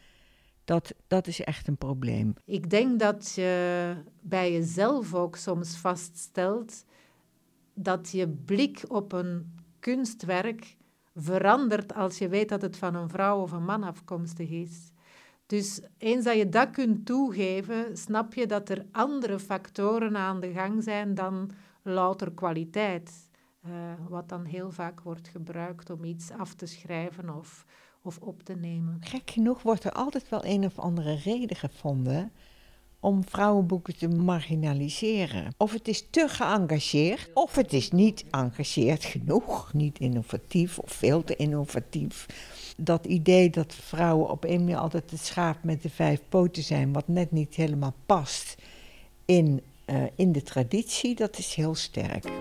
dat, 0.65 0.93
dat 1.07 1.27
is 1.27 1.41
echt 1.41 1.67
een 1.67 1.77
probleem. 1.77 2.33
Ik 2.45 2.69
denk 2.69 2.99
dat 2.99 3.33
je 3.35 3.95
bij 4.21 4.51
jezelf 4.51 5.13
ook 5.13 5.35
soms 5.35 5.77
vaststelt 5.77 6.85
dat 7.73 8.11
je 8.11 8.27
blik 8.27 8.83
op 8.87 9.11
een 9.11 9.55
kunstwerk 9.79 10.77
verandert 11.15 11.93
als 11.93 12.17
je 12.17 12.27
weet 12.27 12.49
dat 12.49 12.61
het 12.61 12.77
van 12.77 12.95
een 12.95 13.09
vrouw 13.09 13.41
of 13.41 13.51
een 13.51 13.65
man 13.65 13.83
afkomstig 13.83 14.49
is. 14.49 14.91
Dus 15.45 15.81
eens 15.97 16.25
dat 16.25 16.37
je 16.37 16.49
dat 16.49 16.71
kunt 16.71 17.05
toegeven, 17.05 17.97
snap 17.97 18.33
je 18.33 18.45
dat 18.45 18.69
er 18.69 18.85
andere 18.91 19.39
factoren 19.39 20.17
aan 20.17 20.39
de 20.39 20.51
gang 20.51 20.83
zijn 20.83 21.15
dan 21.15 21.51
louter 21.81 22.31
kwaliteit. 22.31 23.29
Uh, 23.65 23.71
wat 24.07 24.29
dan 24.29 24.45
heel 24.45 24.71
vaak 24.71 25.01
wordt 25.01 25.27
gebruikt 25.27 25.89
om 25.89 26.03
iets 26.03 26.31
af 26.31 26.53
te 26.53 26.65
schrijven 26.65 27.35
of, 27.35 27.65
of 28.03 28.17
op 28.21 28.43
te 28.43 28.55
nemen. 28.55 28.97
Gek 28.99 29.31
genoeg 29.31 29.61
wordt 29.61 29.83
er 29.83 29.91
altijd 29.91 30.29
wel 30.29 30.45
een 30.45 30.65
of 30.65 30.79
andere 30.79 31.15
reden 31.15 31.57
gevonden 31.57 32.31
om 32.99 33.27
vrouwenboeken 33.27 33.97
te 33.97 34.07
marginaliseren. 34.07 35.53
Of 35.57 35.73
het 35.73 35.87
is 35.87 36.07
te 36.09 36.27
geëngageerd, 36.27 37.29
of 37.33 37.55
het 37.55 37.73
is 37.73 37.91
niet 37.91 38.25
engageerd 38.31 39.03
genoeg, 39.03 39.73
niet 39.73 39.99
innovatief 39.99 40.79
of 40.79 40.91
veel 40.91 41.23
te 41.23 41.35
innovatief. 41.35 42.25
Dat 42.77 43.05
idee 43.05 43.49
dat 43.49 43.73
vrouwen 43.73 44.29
op 44.29 44.43
een 44.43 44.59
manier 44.59 44.77
altijd 44.77 45.11
het 45.11 45.25
schaap 45.25 45.63
met 45.63 45.81
de 45.81 45.89
vijf 45.89 46.21
poten 46.29 46.63
zijn, 46.63 46.93
wat 46.93 47.07
net 47.07 47.31
niet 47.31 47.55
helemaal 47.55 47.93
past 48.05 48.55
in, 49.25 49.61
uh, 49.85 50.03
in 50.15 50.31
de 50.31 50.41
traditie, 50.41 51.15
dat 51.15 51.37
is 51.37 51.53
heel 51.55 51.75
sterk. 51.75 52.31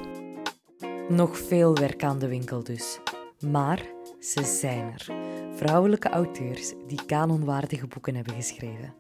Nog 1.08 1.38
veel 1.38 1.74
werk 1.74 2.04
aan 2.04 2.18
de 2.18 2.28
winkel 2.28 2.64
dus. 2.64 2.98
Maar 3.40 3.86
ze 4.20 4.44
zijn 4.44 4.94
er. 4.98 5.31
Vrouwelijke 5.62 6.08
auteurs 6.08 6.74
die 6.86 7.04
kanonwaardige 7.06 7.86
boeken 7.86 8.14
hebben 8.14 8.34
geschreven. 8.34 8.94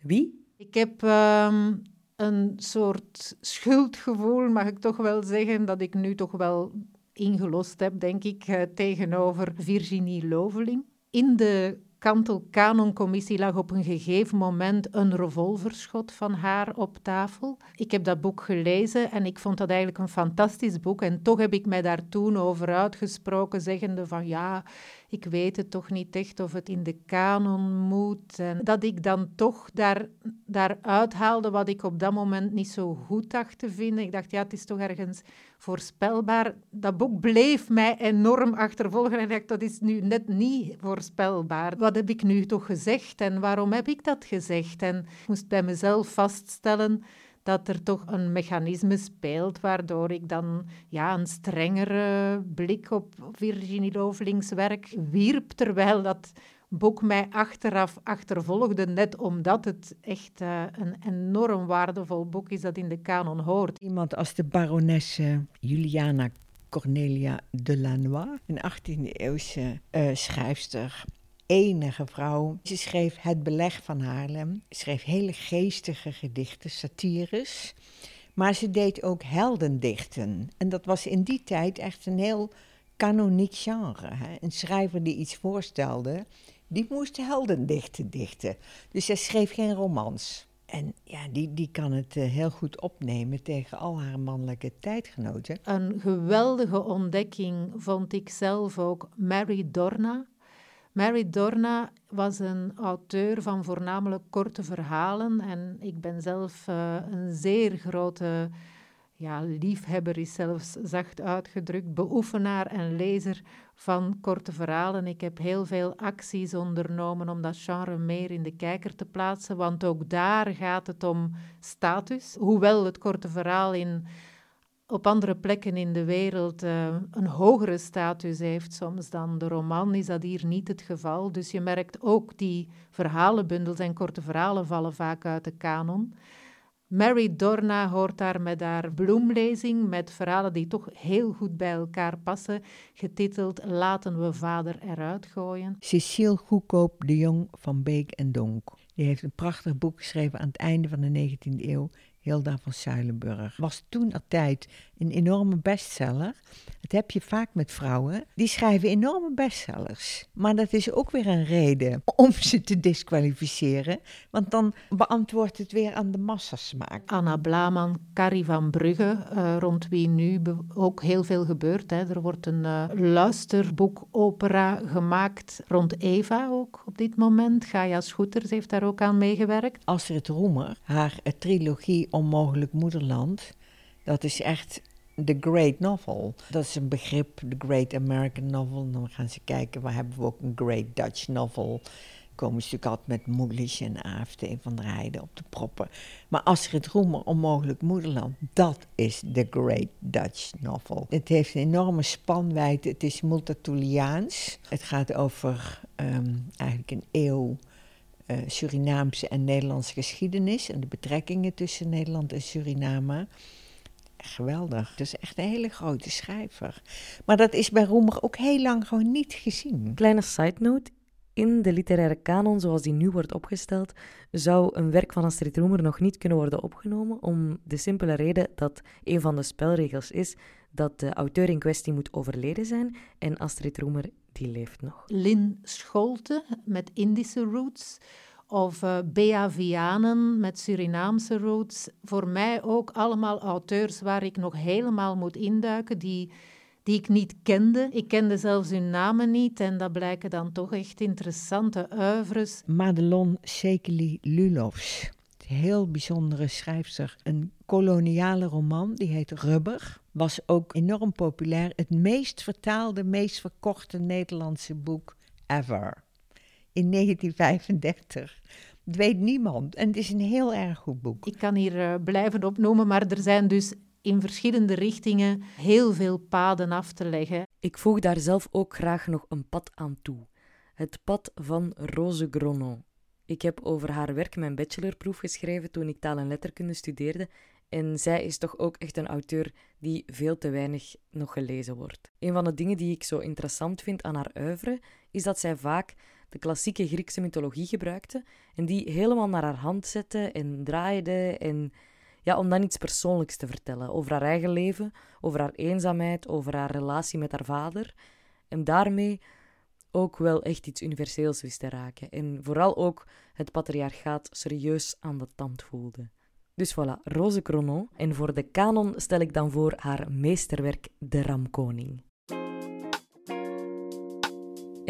Wie? 0.00 0.44
Ik 0.56 0.74
heb 0.74 1.02
ehm, 1.02 1.74
een 2.16 2.52
soort 2.56 3.36
schuldgevoel, 3.40 4.48
mag 4.48 4.66
ik 4.66 4.78
toch 4.78 4.96
wel 4.96 5.22
zeggen, 5.22 5.64
dat 5.64 5.80
ik 5.80 5.94
nu 5.94 6.14
toch 6.14 6.32
wel 6.32 6.72
ingelost 7.12 7.80
heb, 7.80 8.00
denk 8.00 8.24
ik, 8.24 8.44
eh, 8.46 8.62
tegenover 8.74 9.52
Virginie 9.54 10.28
Loveling. 10.28 10.84
In 11.10 11.36
de 11.36 11.78
Kantel-Kanon-commissie 12.00 13.38
lag 13.38 13.56
op 13.56 13.70
een 13.70 13.84
gegeven 13.84 14.38
moment 14.38 14.94
een 14.94 15.16
revolverschot 15.16 16.12
van 16.12 16.32
haar 16.32 16.76
op 16.76 16.98
tafel. 17.02 17.56
Ik 17.74 17.90
heb 17.90 18.04
dat 18.04 18.20
boek 18.20 18.42
gelezen 18.42 19.10
en 19.10 19.26
ik 19.26 19.38
vond 19.38 19.58
dat 19.58 19.68
eigenlijk 19.68 19.98
een 19.98 20.08
fantastisch 20.08 20.80
boek. 20.80 21.02
En 21.02 21.22
toch 21.22 21.38
heb 21.38 21.52
ik 21.52 21.66
mij 21.66 21.82
daar 21.82 22.08
toen 22.08 22.36
over 22.36 22.74
uitgesproken, 22.74 23.60
zeggende 23.60 24.06
van 24.06 24.26
ja, 24.26 24.64
ik 25.08 25.24
weet 25.24 25.56
het 25.56 25.70
toch 25.70 25.90
niet 25.90 26.16
echt 26.16 26.40
of 26.40 26.52
het 26.52 26.68
in 26.68 26.82
de 26.82 26.96
kanon 27.06 27.78
moet. 27.78 28.38
En 28.38 28.60
dat 28.64 28.82
ik 28.82 29.02
dan 29.02 29.28
toch 29.34 29.70
daar, 29.74 30.06
daar 30.46 30.78
uithaalde 30.82 31.50
wat 31.50 31.68
ik 31.68 31.82
op 31.82 31.98
dat 31.98 32.12
moment 32.12 32.52
niet 32.52 32.70
zo 32.70 32.94
goed 32.94 33.30
dacht 33.30 33.58
te 33.58 33.70
vinden. 33.70 34.04
Ik 34.04 34.12
dacht, 34.12 34.30
ja, 34.30 34.42
het 34.42 34.52
is 34.52 34.64
toch 34.64 34.78
ergens 34.78 35.22
voorspelbaar. 35.60 36.54
Dat 36.70 36.96
boek 36.96 37.20
bleef 37.20 37.68
mij 37.68 37.96
enorm 37.98 38.54
achtervolgen 38.54 39.18
en 39.18 39.28
dacht, 39.28 39.48
dat 39.48 39.62
is 39.62 39.80
nu 39.80 40.00
net 40.00 40.28
niet 40.28 40.76
voorspelbaar. 40.78 41.76
Wat 41.76 41.94
heb 41.94 42.10
ik 42.10 42.22
nu 42.22 42.46
toch 42.46 42.66
gezegd 42.66 43.20
en 43.20 43.40
waarom 43.40 43.72
heb 43.72 43.88
ik 43.88 44.04
dat 44.04 44.24
gezegd? 44.24 44.82
En 44.82 44.96
ik 44.96 45.28
moest 45.28 45.48
bij 45.48 45.62
mezelf 45.62 46.08
vaststellen 46.08 47.02
dat 47.42 47.68
er 47.68 47.82
toch 47.82 48.02
een 48.06 48.32
mechanisme 48.32 48.96
speelt 48.96 49.60
waardoor 49.60 50.10
ik 50.10 50.28
dan 50.28 50.66
ja, 50.88 51.14
een 51.14 51.26
strengere 51.26 52.40
blik 52.54 52.90
op 52.90 53.14
Virginie 53.32 53.92
Lovelings 53.92 54.52
werk 54.52 54.96
wierp, 55.10 55.50
terwijl 55.50 56.02
dat 56.02 56.32
boek 56.70 57.02
mij 57.02 57.26
achteraf 57.30 57.98
achtervolgde, 58.02 58.86
net 58.86 59.16
omdat 59.16 59.64
het 59.64 59.96
echt 60.00 60.40
uh, 60.40 60.64
een 60.72 60.94
enorm 61.06 61.66
waardevol 61.66 62.26
boek 62.26 62.50
is 62.50 62.60
dat 62.60 62.76
in 62.76 62.88
de 62.88 62.98
kanon 62.98 63.40
hoort. 63.40 63.78
Iemand 63.78 64.16
als 64.16 64.34
de 64.34 64.44
baronesse 64.44 65.44
Juliana 65.60 66.30
Cornelia 66.68 67.40
Delannoy, 67.50 68.38
een 68.46 68.60
18e-eeuwse 68.72 69.80
uh, 69.90 70.14
schrijfster, 70.14 71.04
enige 71.46 72.06
vrouw. 72.06 72.58
Ze 72.62 72.76
schreef 72.76 73.16
Het 73.20 73.42
Beleg 73.42 73.82
van 73.82 74.00
Haarlem, 74.00 74.62
schreef 74.68 75.04
hele 75.04 75.32
geestige 75.32 76.12
gedichten, 76.12 76.70
satires. 76.70 77.74
Maar 78.34 78.54
ze 78.54 78.70
deed 78.70 79.02
ook 79.02 79.22
heldendichten. 79.22 80.48
En 80.56 80.68
dat 80.68 80.84
was 80.84 81.06
in 81.06 81.22
die 81.22 81.42
tijd 81.42 81.78
echt 81.78 82.06
een 82.06 82.18
heel 82.18 82.50
kanoniek 82.96 83.54
genre. 83.54 84.14
Hè? 84.14 84.36
Een 84.40 84.52
schrijver 84.52 85.02
die 85.02 85.16
iets 85.16 85.36
voorstelde, 85.36 86.26
die 86.70 86.86
moest 86.88 87.16
heldendichten 87.16 88.10
dichten. 88.10 88.56
Dus 88.90 89.04
zij 89.04 89.16
schreef 89.16 89.52
geen 89.52 89.74
romans. 89.74 90.48
En 90.66 90.94
ja, 91.04 91.28
die, 91.30 91.54
die 91.54 91.68
kan 91.72 91.92
het 91.92 92.16
uh, 92.16 92.24
heel 92.24 92.50
goed 92.50 92.80
opnemen 92.80 93.42
tegen 93.42 93.78
al 93.78 94.02
haar 94.02 94.20
mannelijke 94.20 94.72
tijdgenoten. 94.80 95.58
Een 95.62 96.00
geweldige 96.00 96.84
ontdekking 96.84 97.72
vond 97.76 98.12
ik 98.12 98.28
zelf 98.28 98.78
ook 98.78 99.08
Mary 99.16 99.68
Dorna. 99.70 100.26
Mary 100.92 101.30
Dorna 101.30 101.92
was 102.08 102.38
een 102.38 102.72
auteur 102.76 103.42
van 103.42 103.64
voornamelijk 103.64 104.22
korte 104.30 104.62
verhalen 104.62 105.40
en 105.40 105.76
ik 105.80 106.00
ben 106.00 106.22
zelf 106.22 106.66
uh, 106.68 106.96
een 107.10 107.34
zeer 107.34 107.76
grote 107.76 108.50
ja, 109.20 109.40
liefhebber, 109.40 110.18
is 110.18 110.34
zelfs 110.34 110.72
zacht 110.72 111.20
uitgedrukt, 111.20 111.94
beoefenaar 111.94 112.66
en 112.66 112.96
lezer 112.96 113.42
van 113.74 114.18
korte 114.20 114.52
verhalen. 114.52 115.06
Ik 115.06 115.20
heb 115.20 115.38
heel 115.38 115.66
veel 115.66 115.96
acties 115.96 116.54
ondernomen 116.54 117.28
om 117.28 117.42
dat 117.42 117.56
genre 117.56 117.98
meer 117.98 118.30
in 118.30 118.42
de 118.42 118.56
kijker 118.56 118.94
te 118.94 119.04
plaatsen, 119.04 119.56
want 119.56 119.84
ook 119.84 120.08
daar 120.08 120.54
gaat 120.54 120.86
het 120.86 121.04
om 121.04 121.34
status. 121.58 122.36
Hoewel 122.38 122.84
het 122.84 122.98
korte 122.98 123.28
verhaal 123.28 123.74
in 123.74 124.06
op 124.86 125.06
andere 125.06 125.36
plekken 125.36 125.76
in 125.76 125.92
de 125.92 126.04
wereld 126.04 126.62
uh, 126.62 126.86
een 127.10 127.26
hogere 127.26 127.78
status 127.78 128.38
heeft 128.38 128.72
soms 128.72 129.10
dan 129.10 129.38
de 129.38 129.48
roman, 129.48 129.94
is 129.94 130.06
dat 130.06 130.22
hier 130.22 130.46
niet 130.46 130.68
het 130.68 130.82
geval. 130.82 131.32
Dus 131.32 131.50
je 131.50 131.60
merkt 131.60 132.00
ook 132.02 132.38
die 132.38 132.68
verhalenbundels 132.90 133.78
en 133.78 133.94
korte 133.94 134.22
verhalen 134.22 134.66
vallen 134.66 134.94
vaak 134.94 135.24
uit 135.24 135.44
de 135.44 135.56
kanon. 135.56 136.14
Mary 136.90 137.36
Dorna 137.36 137.88
hoort 137.88 138.18
daar 138.18 138.40
met 138.40 138.60
haar 138.60 138.92
bloemlezing, 138.92 139.88
met 139.88 140.10
verhalen 140.10 140.52
die 140.52 140.66
toch 140.66 140.88
heel 140.92 141.32
goed 141.32 141.56
bij 141.56 141.72
elkaar 141.72 142.18
passen, 142.18 142.62
getiteld 142.94 143.64
Laten 143.64 144.20
we 144.20 144.32
vader 144.32 144.78
eruit 144.82 145.26
gooien. 145.26 145.76
Cecile 145.78 146.36
Goedkoop 146.36 147.02
de 147.06 147.16
Jong 147.16 147.48
van 147.52 147.82
Beek 147.82 148.10
en 148.10 148.32
Donk. 148.32 148.70
Die 148.94 149.06
heeft 149.06 149.22
een 149.22 149.32
prachtig 149.34 149.78
boek 149.78 149.98
geschreven 149.98 150.38
aan 150.38 150.46
het 150.46 150.56
einde 150.56 150.88
van 150.88 151.00
de 151.00 151.36
19e 151.38 151.68
eeuw 151.68 151.90
Hilda 152.20 152.58
van 152.58 152.72
Zuilenburg. 152.72 153.56
Was 153.56 153.84
toen 153.88 154.12
tijd 154.28 154.68
een 155.00 155.10
enorme 155.10 155.56
bestseller. 155.56 156.34
Dat 156.80 156.92
heb 156.92 157.10
je 157.10 157.20
vaak 157.20 157.48
met 157.52 157.72
vrouwen. 157.72 158.24
Die 158.34 158.46
schrijven 158.46 158.88
enorme 158.88 159.34
bestsellers. 159.34 160.28
Maar 160.32 160.54
dat 160.54 160.72
is 160.72 160.92
ook 160.92 161.10
weer 161.10 161.26
een 161.26 161.44
reden 161.44 162.02
om 162.16 162.32
ze 162.32 162.60
te 162.60 162.80
disqualificeren. 162.80 163.98
Want 164.30 164.50
dan 164.50 164.72
beantwoordt 164.88 165.58
het 165.58 165.72
weer 165.72 165.94
aan 165.94 166.10
de 166.10 166.18
massasmaak. 166.18 167.02
Anna 167.06 167.36
Blaman, 167.36 167.98
Carrie 168.14 168.44
van 168.44 168.70
Brugge, 168.70 169.26
uh, 169.32 169.56
rond 169.58 169.88
wie 169.88 170.08
nu 170.08 170.40
ook 170.74 171.02
heel 171.02 171.24
veel 171.24 171.44
gebeurt. 171.44 171.90
Hè. 171.90 172.08
Er 172.08 172.20
wordt 172.20 172.46
een 172.46 172.64
uh, 172.64 172.84
luisterboek-opera 172.94 174.80
gemaakt 174.86 175.62
rond 175.66 176.00
Eva 176.00 176.48
ook 176.50 176.82
op 176.86 176.98
dit 176.98 177.16
moment. 177.16 177.64
Gaia 177.64 178.00
Schoeters 178.00 178.50
heeft 178.50 178.70
daar 178.70 178.82
ook 178.82 179.00
aan 179.00 179.18
meegewerkt. 179.18 179.84
Astrid 179.84 180.28
Roemer, 180.28 180.78
haar 180.82 181.20
trilogie 181.38 182.06
Onmogelijk 182.10 182.72
Moederland, 182.72 183.52
dat 184.10 184.24
is 184.24 184.40
echt 184.40 184.82
de 185.14 185.36
great 185.40 185.78
novel. 185.78 186.34
Dat 186.50 186.62
is 186.62 186.74
een 186.74 186.88
begrip, 186.88 187.40
de 187.44 187.56
great 187.58 187.94
American 187.94 188.46
novel. 188.46 188.90
Dan 188.90 189.08
gaan 189.08 189.28
ze 189.28 189.40
kijken, 189.44 189.80
waar 189.80 189.94
hebben 189.94 190.18
we 190.18 190.24
ook 190.24 190.40
een 190.40 190.52
great 190.54 190.84
Dutch 190.94 191.28
novel. 191.28 191.80
Komen 192.34 192.62
ze 192.62 192.68
natuurlijk 192.74 192.84
altijd 192.84 193.26
met 193.26 193.36
Moelisch 193.36 193.80
en 193.80 194.02
AFT 194.02 194.46
van 194.60 194.74
der 194.74 194.94
Heijden 194.94 195.22
op 195.22 195.36
de 195.36 195.42
proppen. 195.48 195.88
Maar 196.28 196.42
Astrid 196.42 196.86
Roemer, 196.86 197.22
Onmogelijk 197.24 197.82
Moederland, 197.82 198.36
dat 198.52 198.86
is 198.94 199.22
de 199.24 199.46
great 199.50 199.88
Dutch 199.98 200.50
novel. 200.60 201.06
Het 201.08 201.28
heeft 201.28 201.54
een 201.54 201.60
enorme 201.60 202.02
spanwijdte, 202.02 202.88
het 202.88 203.02
is 203.02 203.20
multatuliaans. 203.20 204.58
Het 204.68 204.82
gaat 204.82 205.14
over 205.14 205.80
ehm, 205.94 206.34
eigenlijk 206.56 206.90
een 206.90 207.04
eeuw 207.10 207.56
uh, 208.26 208.36
Surinaamse 208.46 209.28
en 209.28 209.44
Nederlandse 209.44 209.92
geschiedenis 209.92 210.70
en 210.70 210.80
de 210.80 210.86
betrekkingen 210.86 211.54
tussen 211.54 211.88
Nederland 211.88 212.32
en 212.32 212.42
Suriname. 212.42 213.26
Geweldig. 214.26 214.90
Het 214.90 215.00
is 215.00 215.16
echt 215.16 215.38
een 215.38 215.48
hele 215.48 215.68
grote 215.68 216.10
schrijver. 216.10 216.82
Maar 217.24 217.36
dat 217.36 217.54
is 217.54 217.70
bij 217.70 217.84
Roemer 217.84 218.22
ook 218.22 218.36
heel 218.36 218.62
lang 218.62 218.88
gewoon 218.88 219.10
niet 219.10 219.32
gezien. 219.32 219.94
Kleine 219.94 220.22
side 220.22 220.56
note. 220.58 220.90
In 221.32 221.62
de 221.62 221.72
literaire 221.72 222.14
kanon 222.14 222.60
zoals 222.60 222.82
die 222.82 222.92
nu 222.92 223.10
wordt 223.10 223.34
opgesteld, 223.34 223.92
zou 224.30 224.76
een 224.76 224.90
werk 224.90 225.12
van 225.12 225.24
Astrid 225.24 225.56
Roemer 225.56 225.82
nog 225.82 226.00
niet 226.00 226.18
kunnen 226.18 226.38
worden 226.38 226.62
opgenomen, 226.62 227.22
om 227.22 227.58
de 227.64 227.76
simpele 227.76 228.14
reden 228.14 228.48
dat 228.54 228.80
een 229.04 229.20
van 229.20 229.36
de 229.36 229.42
spelregels 229.42 230.10
is 230.10 230.36
dat 230.70 231.00
de 231.00 231.14
auteur 231.14 231.48
in 231.48 231.58
kwestie 231.58 231.92
moet 231.92 232.12
overleden 232.12 232.66
zijn 232.66 232.96
en 233.18 233.36
Astrid 233.36 233.78
Roemer 233.78 234.10
die 234.32 234.48
leeft 234.48 234.82
nog. 234.82 235.04
Lin 235.06 235.58
Scholte 235.62 236.44
met 236.64 236.90
Indische 236.94 237.42
roots 237.42 237.98
of 238.50 238.82
uh, 238.82 238.98
Bea 239.04 239.50
Vianen 239.50 240.40
met 240.40 240.58
Surinaamse 240.58 241.38
roots. 241.38 241.88
Voor 242.02 242.28
mij 242.28 242.62
ook 242.62 242.90
allemaal 242.90 243.40
auteurs 243.40 244.00
waar 244.00 244.22
ik 244.22 244.36
nog 244.36 244.54
helemaal 244.56 245.16
moet 245.16 245.36
induiken, 245.36 245.98
die, 245.98 246.30
die 246.82 246.98
ik 246.98 247.08
niet 247.08 247.34
kende. 247.42 247.88
Ik 247.92 248.08
kende 248.08 248.36
zelfs 248.36 248.70
hun 248.70 248.90
namen 248.90 249.30
niet 249.30 249.60
en 249.60 249.78
dat 249.78 249.92
blijken 249.92 250.30
dan 250.30 250.52
toch 250.52 250.72
echt 250.72 251.00
interessante 251.00 251.88
oeuvres. 251.92 252.62
Madelon 252.66 253.38
Sekeli 253.42 254.18
Lulovs, 254.20 255.10
heel 255.46 255.90
bijzondere 255.90 256.48
schrijfster. 256.48 257.16
Een 257.22 257.52
koloniale 257.66 258.44
roman, 258.44 258.94
die 258.94 259.08
heet 259.08 259.30
Rubber. 259.30 260.00
Was 260.10 260.40
ook 260.46 260.74
enorm 260.74 261.12
populair. 261.12 261.72
Het 261.76 261.90
meest 261.90 262.42
vertaalde, 262.42 263.04
meest 263.04 263.40
verkochte 263.40 263.98
Nederlandse 263.98 264.74
boek 264.74 265.16
ever 265.46 266.08
in 266.72 266.90
1935. 266.90 268.40
Dat 268.84 268.96
weet 268.96 269.18
niemand. 269.18 269.74
En 269.74 269.86
het 269.86 269.96
is 269.96 270.10
een 270.10 270.20
heel 270.20 270.54
erg 270.54 270.78
goed 270.78 271.00
boek. 271.00 271.26
Ik 271.26 271.38
kan 271.38 271.54
hier 271.54 271.76
uh, 271.76 271.94
blijven 272.04 272.44
opnoemen, 272.44 272.86
maar 272.86 273.06
er 273.06 273.22
zijn 273.22 273.48
dus 273.48 273.74
in 274.02 274.20
verschillende 274.20 274.74
richtingen 274.74 275.42
heel 275.42 275.92
veel 275.92 276.18
paden 276.18 276.72
af 276.72 276.92
te 276.92 277.04
leggen. 277.04 277.46
Ik 277.60 277.78
voeg 277.78 277.98
daar 277.98 278.18
zelf 278.18 278.48
ook 278.50 278.74
graag 278.74 279.06
nog 279.06 279.26
een 279.28 279.48
pad 279.48 279.70
aan 279.74 279.98
toe. 280.02 280.26
Het 280.74 280.98
pad 281.04 281.32
van 281.34 281.72
Rose 281.76 282.28
Gronon. 282.30 282.84
Ik 283.24 283.42
heb 283.42 283.60
over 283.62 283.90
haar 283.90 284.14
werk 284.14 284.36
mijn 284.36 284.54
bachelorproef 284.54 285.18
geschreven 285.18 285.70
toen 285.70 285.88
ik 285.88 286.00
taal 286.00 286.18
en 286.18 286.28
letterkunde 286.28 286.74
studeerde 286.74 287.28
en 287.70 287.98
zij 287.98 288.24
is 288.24 288.38
toch 288.38 288.58
ook 288.58 288.76
echt 288.76 288.96
een 288.96 289.06
auteur 289.06 289.52
die 289.78 290.02
veel 290.06 290.38
te 290.38 290.50
weinig 290.50 290.94
nog 291.10 291.32
gelezen 291.32 291.76
wordt. 291.76 292.10
Een 292.18 292.32
van 292.32 292.44
de 292.44 292.54
dingen 292.54 292.76
die 292.76 292.94
ik 292.94 293.02
zo 293.02 293.18
interessant 293.18 293.82
vind 293.82 294.02
aan 294.02 294.14
haar 294.14 294.30
oeuvre 294.38 294.80
is 295.10 295.22
dat 295.22 295.38
zij 295.38 295.56
vaak 295.56 295.94
de 296.30 296.38
klassieke 296.38 296.88
Griekse 296.88 297.20
mythologie 297.20 297.66
gebruikte 297.66 298.24
en 298.54 298.66
die 298.66 298.90
helemaal 298.90 299.28
naar 299.28 299.42
haar 299.42 299.56
hand 299.56 299.86
zette 299.86 300.32
en 300.32 300.64
draaide 300.64 301.36
en 301.38 301.72
ja, 302.22 302.38
om 302.38 302.48
dan 302.48 302.62
iets 302.62 302.76
persoonlijks 302.76 303.36
te 303.36 303.46
vertellen 303.46 303.92
over 303.92 304.10
haar 304.10 304.22
eigen 304.22 304.50
leven, 304.50 304.92
over 305.20 305.40
haar 305.40 305.54
eenzaamheid, 305.54 306.28
over 306.28 306.56
haar 306.56 306.70
relatie 306.70 307.18
met 307.18 307.32
haar 307.32 307.44
vader 307.44 307.94
en 308.48 308.64
daarmee 308.64 309.20
ook 309.90 310.16
wel 310.16 310.42
echt 310.42 310.66
iets 310.66 310.82
universeels 310.82 311.42
wist 311.42 311.60
te 311.60 311.68
raken 311.68 312.10
en 312.10 312.38
vooral 312.42 312.76
ook 312.76 313.06
het 313.32 313.50
patriarchaat 313.50 314.28
serieus 314.32 314.96
aan 315.00 315.18
de 315.18 315.28
tand 315.34 315.62
voelde. 315.62 316.10
Dus 316.54 316.74
voilà, 316.74 317.02
Rose 317.04 317.42
Cronon. 317.42 317.88
En 317.96 318.14
voor 318.14 318.34
de 318.34 318.42
kanon 318.42 318.92
stel 318.96 319.20
ik 319.20 319.32
dan 319.32 319.50
voor 319.50 319.72
haar 319.76 320.12
meesterwerk 320.12 320.88
De 320.98 321.22
Ramkoning. 321.22 322.02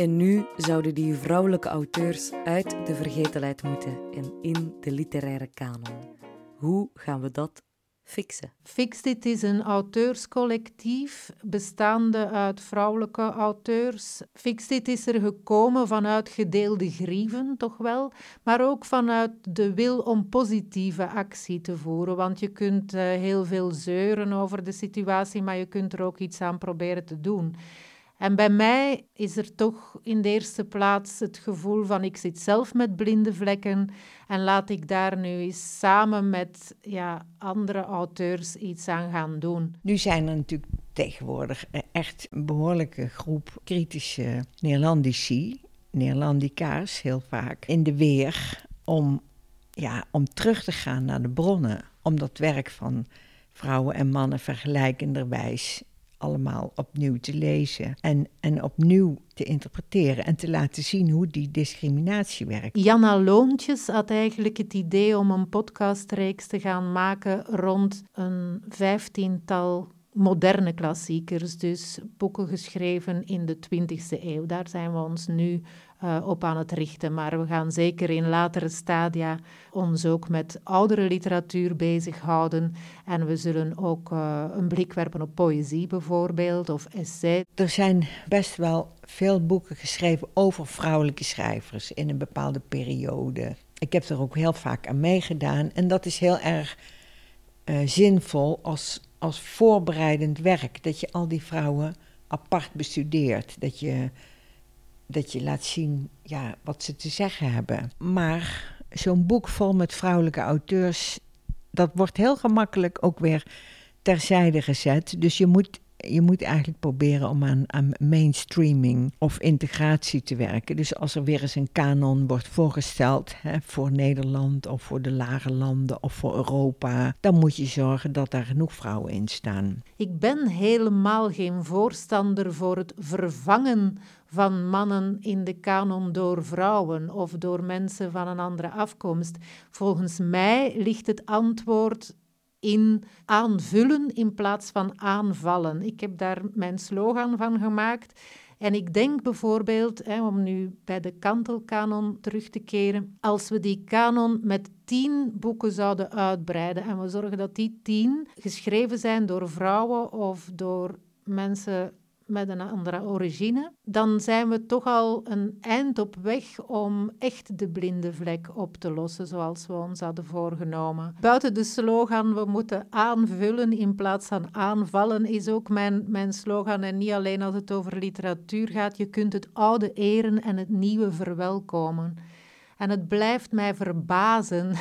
En 0.00 0.16
nu 0.16 0.44
zouden 0.56 0.94
die 0.94 1.14
vrouwelijke 1.14 1.68
auteurs 1.68 2.32
uit 2.32 2.86
de 2.86 2.94
vergetelheid 2.94 3.62
moeten 3.62 3.98
en 4.14 4.32
in 4.42 4.74
de 4.80 4.90
literaire 4.92 5.46
kanon. 5.46 6.16
Hoe 6.56 6.90
gaan 6.94 7.20
we 7.20 7.30
dat 7.30 7.62
fixen? 8.02 8.52
Fixit 8.62 9.26
is 9.26 9.42
een 9.42 9.62
auteurscollectief 9.62 11.32
bestaande 11.42 12.28
uit 12.28 12.60
vrouwelijke 12.60 13.22
auteurs. 13.22 14.22
Fixit 14.32 14.88
is 14.88 15.06
er 15.06 15.20
gekomen 15.20 15.86
vanuit 15.86 16.28
gedeelde 16.28 16.90
grieven, 16.90 17.54
toch 17.56 17.76
wel, 17.76 18.12
maar 18.42 18.60
ook 18.68 18.84
vanuit 18.84 19.32
de 19.48 19.74
wil 19.74 19.98
om 19.98 20.28
positieve 20.28 21.08
actie 21.08 21.60
te 21.60 21.76
voeren. 21.76 22.16
Want 22.16 22.40
je 22.40 22.48
kunt 22.48 22.94
uh, 22.94 23.00
heel 23.00 23.44
veel 23.44 23.70
zeuren 23.70 24.32
over 24.32 24.64
de 24.64 24.72
situatie, 24.72 25.42
maar 25.42 25.56
je 25.56 25.66
kunt 25.66 25.92
er 25.92 26.02
ook 26.02 26.18
iets 26.18 26.40
aan 26.40 26.58
proberen 26.58 27.04
te 27.04 27.20
doen. 27.20 27.54
En 28.20 28.36
bij 28.36 28.50
mij 28.50 29.06
is 29.12 29.36
er 29.36 29.54
toch 29.54 29.98
in 30.02 30.22
de 30.22 30.28
eerste 30.28 30.64
plaats 30.64 31.18
het 31.18 31.38
gevoel 31.38 31.84
van 31.84 32.04
ik 32.04 32.16
zit 32.16 32.38
zelf 32.38 32.74
met 32.74 32.96
blinde 32.96 33.34
vlekken 33.34 33.90
en 34.28 34.42
laat 34.42 34.70
ik 34.70 34.88
daar 34.88 35.18
nu 35.18 35.28
eens 35.28 35.78
samen 35.78 36.30
met 36.30 36.76
ja, 36.80 37.26
andere 37.38 37.82
auteurs 37.82 38.56
iets 38.56 38.88
aan 38.88 39.10
gaan 39.10 39.38
doen. 39.38 39.74
Nu 39.82 39.96
zijn 39.96 40.28
er 40.28 40.36
natuurlijk 40.36 40.72
tegenwoordig 40.92 41.64
echt 41.92 42.26
een 42.30 42.46
behoorlijke 42.46 43.08
groep 43.08 43.60
kritische 43.64 44.44
Neerlandici, 44.58 45.60
Neerlandica's 45.90 47.02
heel 47.02 47.20
vaak, 47.28 47.64
in 47.66 47.82
de 47.82 47.96
weer 47.96 48.64
om, 48.84 49.20
ja, 49.70 50.04
om 50.10 50.24
terug 50.24 50.64
te 50.64 50.72
gaan 50.72 51.04
naar 51.04 51.22
de 51.22 51.30
bronnen. 51.30 51.84
Om 52.02 52.18
dat 52.18 52.38
werk 52.38 52.70
van 52.70 53.06
vrouwen 53.52 53.94
en 53.94 54.10
mannen 54.10 54.38
vergelijkenderwijs 54.38 55.82
allemaal 56.20 56.72
opnieuw 56.74 57.16
te 57.16 57.34
lezen 57.34 57.94
en, 58.00 58.28
en 58.40 58.62
opnieuw 58.62 59.16
te 59.34 59.44
interpreteren 59.44 60.24
en 60.24 60.36
te 60.36 60.50
laten 60.50 60.82
zien 60.82 61.10
hoe 61.10 61.26
die 61.26 61.50
discriminatie 61.50 62.46
werkt. 62.46 62.78
Janna 62.78 63.20
Loontjes 63.20 63.86
had 63.86 64.10
eigenlijk 64.10 64.56
het 64.56 64.74
idee 64.74 65.18
om 65.18 65.30
een 65.30 65.48
podcastreeks 65.48 66.46
te 66.46 66.60
gaan 66.60 66.92
maken 66.92 67.44
rond 67.44 68.02
een 68.12 68.62
vijftiental 68.68 69.92
moderne 70.12 70.72
klassiekers, 70.72 71.56
dus 71.56 71.98
boeken 72.16 72.48
geschreven 72.48 73.24
in 73.24 73.46
de 73.46 73.56
20e 73.56 74.22
eeuw. 74.22 74.46
Daar 74.46 74.68
zijn 74.68 74.92
we 74.92 74.98
ons 74.98 75.26
nu 75.26 75.62
uh, 76.04 76.26
op 76.26 76.44
aan 76.44 76.56
het 76.56 76.72
richten. 76.72 77.14
Maar 77.14 77.40
we 77.40 77.46
gaan 77.46 77.72
zeker 77.72 78.10
in 78.10 78.28
latere 78.28 78.68
stadia 78.68 79.38
ons 79.70 80.06
ook 80.06 80.28
met 80.28 80.60
oudere 80.62 81.08
literatuur 81.08 81.76
bezighouden. 81.76 82.74
En 83.04 83.26
we 83.26 83.36
zullen 83.36 83.78
ook 83.78 84.10
uh, 84.12 84.44
een 84.52 84.68
blik 84.68 84.92
werpen 84.92 85.22
op 85.22 85.34
poëzie 85.34 85.86
bijvoorbeeld, 85.86 86.68
of 86.68 86.86
essay. 86.86 87.44
Er 87.54 87.68
zijn 87.68 88.08
best 88.28 88.56
wel 88.56 88.92
veel 89.00 89.46
boeken 89.46 89.76
geschreven 89.76 90.28
over 90.34 90.66
vrouwelijke 90.66 91.24
schrijvers 91.24 91.92
in 91.92 92.08
een 92.08 92.18
bepaalde 92.18 92.60
periode. 92.68 93.56
Ik 93.78 93.92
heb 93.92 94.04
er 94.04 94.20
ook 94.20 94.36
heel 94.36 94.52
vaak 94.52 94.86
aan 94.86 95.00
meegedaan. 95.00 95.70
En 95.72 95.88
dat 95.88 96.06
is 96.06 96.18
heel 96.18 96.38
erg 96.38 96.78
uh, 97.64 97.78
zinvol 97.84 98.58
als, 98.62 99.00
als 99.20 99.40
voorbereidend 99.40 100.38
werk. 100.38 100.82
Dat 100.82 101.00
je 101.00 101.12
al 101.12 101.28
die 101.28 101.42
vrouwen 101.42 101.94
apart 102.26 102.72
bestudeert. 102.72 103.60
Dat 103.60 103.80
je 103.80 104.10
dat 105.10 105.32
je 105.32 105.42
laat 105.42 105.64
zien 105.64 106.08
ja, 106.22 106.54
wat 106.64 106.82
ze 106.82 106.96
te 106.96 107.08
zeggen 107.08 107.52
hebben. 107.52 107.90
Maar 107.98 108.74
zo'n 108.90 109.26
boek 109.26 109.48
vol 109.48 109.72
met 109.72 109.94
vrouwelijke 109.94 110.40
auteurs, 110.40 111.18
dat 111.70 111.90
wordt 111.94 112.16
heel 112.16 112.36
gemakkelijk 112.36 112.98
ook 113.00 113.18
weer 113.18 113.46
terzijde 114.02 114.62
gezet. 114.62 115.14
Dus 115.18 115.38
je 115.38 115.46
moet 115.46 115.80
je 116.08 116.20
moet 116.20 116.42
eigenlijk 116.42 116.78
proberen 116.78 117.28
om 117.28 117.44
aan, 117.44 117.62
aan, 117.66 117.90
mainstreaming 117.98 119.14
of 119.18 119.38
integratie 119.38 120.22
te 120.22 120.36
werken. 120.36 120.76
Dus 120.76 120.94
als 120.94 121.14
er 121.14 121.24
weer 121.24 121.42
eens 121.42 121.54
een 121.54 121.72
kanon 121.72 122.26
wordt 122.26 122.48
voorgesteld 122.48 123.34
hè, 123.42 123.56
voor 123.62 123.92
Nederland 123.92 124.66
of 124.66 124.82
voor 124.82 125.02
de 125.02 125.12
lage 125.12 125.52
landen 125.52 126.02
of 126.02 126.12
voor 126.12 126.34
Europa, 126.34 127.14
dan 127.20 127.38
moet 127.38 127.56
je 127.56 127.66
zorgen 127.66 128.12
dat 128.12 128.30
daar 128.30 128.44
genoeg 128.44 128.72
vrouwen 128.72 129.12
in 129.12 129.28
staan. 129.28 129.82
Ik 129.96 130.18
ben 130.18 130.48
helemaal 130.48 131.30
geen 131.30 131.64
voorstander 131.64 132.54
voor 132.54 132.76
het 132.76 132.94
vervangen 132.98 133.98
van 134.26 134.68
mannen 134.68 135.16
in 135.20 135.44
de 135.44 135.52
kanon 135.52 136.12
door 136.12 136.44
vrouwen 136.44 137.10
of 137.10 137.32
door 137.32 137.64
mensen 137.64 138.10
van 138.10 138.28
een 138.28 138.38
andere 138.38 138.70
afkomst. 138.70 139.36
Volgens 139.70 140.18
mij 140.18 140.74
ligt 140.76 141.06
het 141.06 141.26
antwoord 141.26 142.14
in 142.60 143.02
aanvullen 143.24 144.14
in 144.14 144.34
plaats 144.34 144.70
van 144.70 145.00
aanvallen. 145.00 145.82
Ik 145.82 146.00
heb 146.00 146.18
daar 146.18 146.42
mijn 146.52 146.78
slogan 146.78 147.36
van 147.36 147.58
gemaakt. 147.58 148.20
En 148.58 148.74
ik 148.74 148.94
denk 148.94 149.22
bijvoorbeeld, 149.22 150.04
hè, 150.04 150.26
om 150.26 150.42
nu 150.42 150.78
bij 150.84 151.00
de 151.00 151.12
kantelkanon 151.18 152.18
terug 152.20 152.48
te 152.48 152.58
keren, 152.58 153.16
als 153.20 153.48
we 153.48 153.60
die 153.60 153.84
kanon 153.84 154.40
met 154.42 154.70
tien 154.84 155.32
boeken 155.34 155.72
zouden 155.72 156.10
uitbreiden 156.10 156.82
en 156.82 157.00
we 157.00 157.08
zorgen 157.08 157.38
dat 157.38 157.54
die 157.54 157.80
tien 157.82 158.28
geschreven 158.34 158.98
zijn 158.98 159.26
door 159.26 159.48
vrouwen 159.48 160.12
of 160.12 160.50
door 160.54 160.98
mensen 161.24 161.92
met 162.30 162.48
een 162.48 162.60
andere 162.60 163.02
origine, 163.02 163.72
dan 163.84 164.20
zijn 164.20 164.48
we 164.48 164.66
toch 164.66 164.84
al 164.84 165.20
een 165.24 165.58
eind 165.60 165.98
op 165.98 166.16
weg 166.22 166.62
om 166.66 167.10
echt 167.18 167.58
de 167.58 167.68
blinde 167.68 168.12
vlek 168.12 168.50
op 168.54 168.76
te 168.76 168.90
lossen, 168.90 169.26
zoals 169.26 169.66
we 169.66 169.72
ons 169.72 170.00
hadden 170.00 170.24
voorgenomen. 170.24 171.16
Buiten 171.20 171.54
de 171.54 171.64
slogan, 171.64 172.34
we 172.34 172.44
moeten 172.44 172.86
aanvullen 172.90 173.72
in 173.72 173.94
plaats 173.94 174.26
van 174.26 174.54
aanvallen, 174.54 175.24
is 175.24 175.48
ook 175.48 175.68
mijn, 175.68 176.04
mijn 176.08 176.32
slogan. 176.32 176.82
En 176.82 176.98
niet 176.98 177.12
alleen 177.12 177.42
als 177.42 177.54
het 177.54 177.72
over 177.72 177.98
literatuur 177.98 178.68
gaat, 178.68 178.96
je 178.96 179.06
kunt 179.06 179.32
het 179.32 179.48
oude 179.52 179.92
eren 179.92 180.42
en 180.42 180.56
het 180.56 180.68
nieuwe 180.68 181.12
verwelkomen. 181.12 182.16
En 182.76 182.90
het 182.90 183.08
blijft 183.08 183.52
mij 183.52 183.74
verbazen 183.74 184.74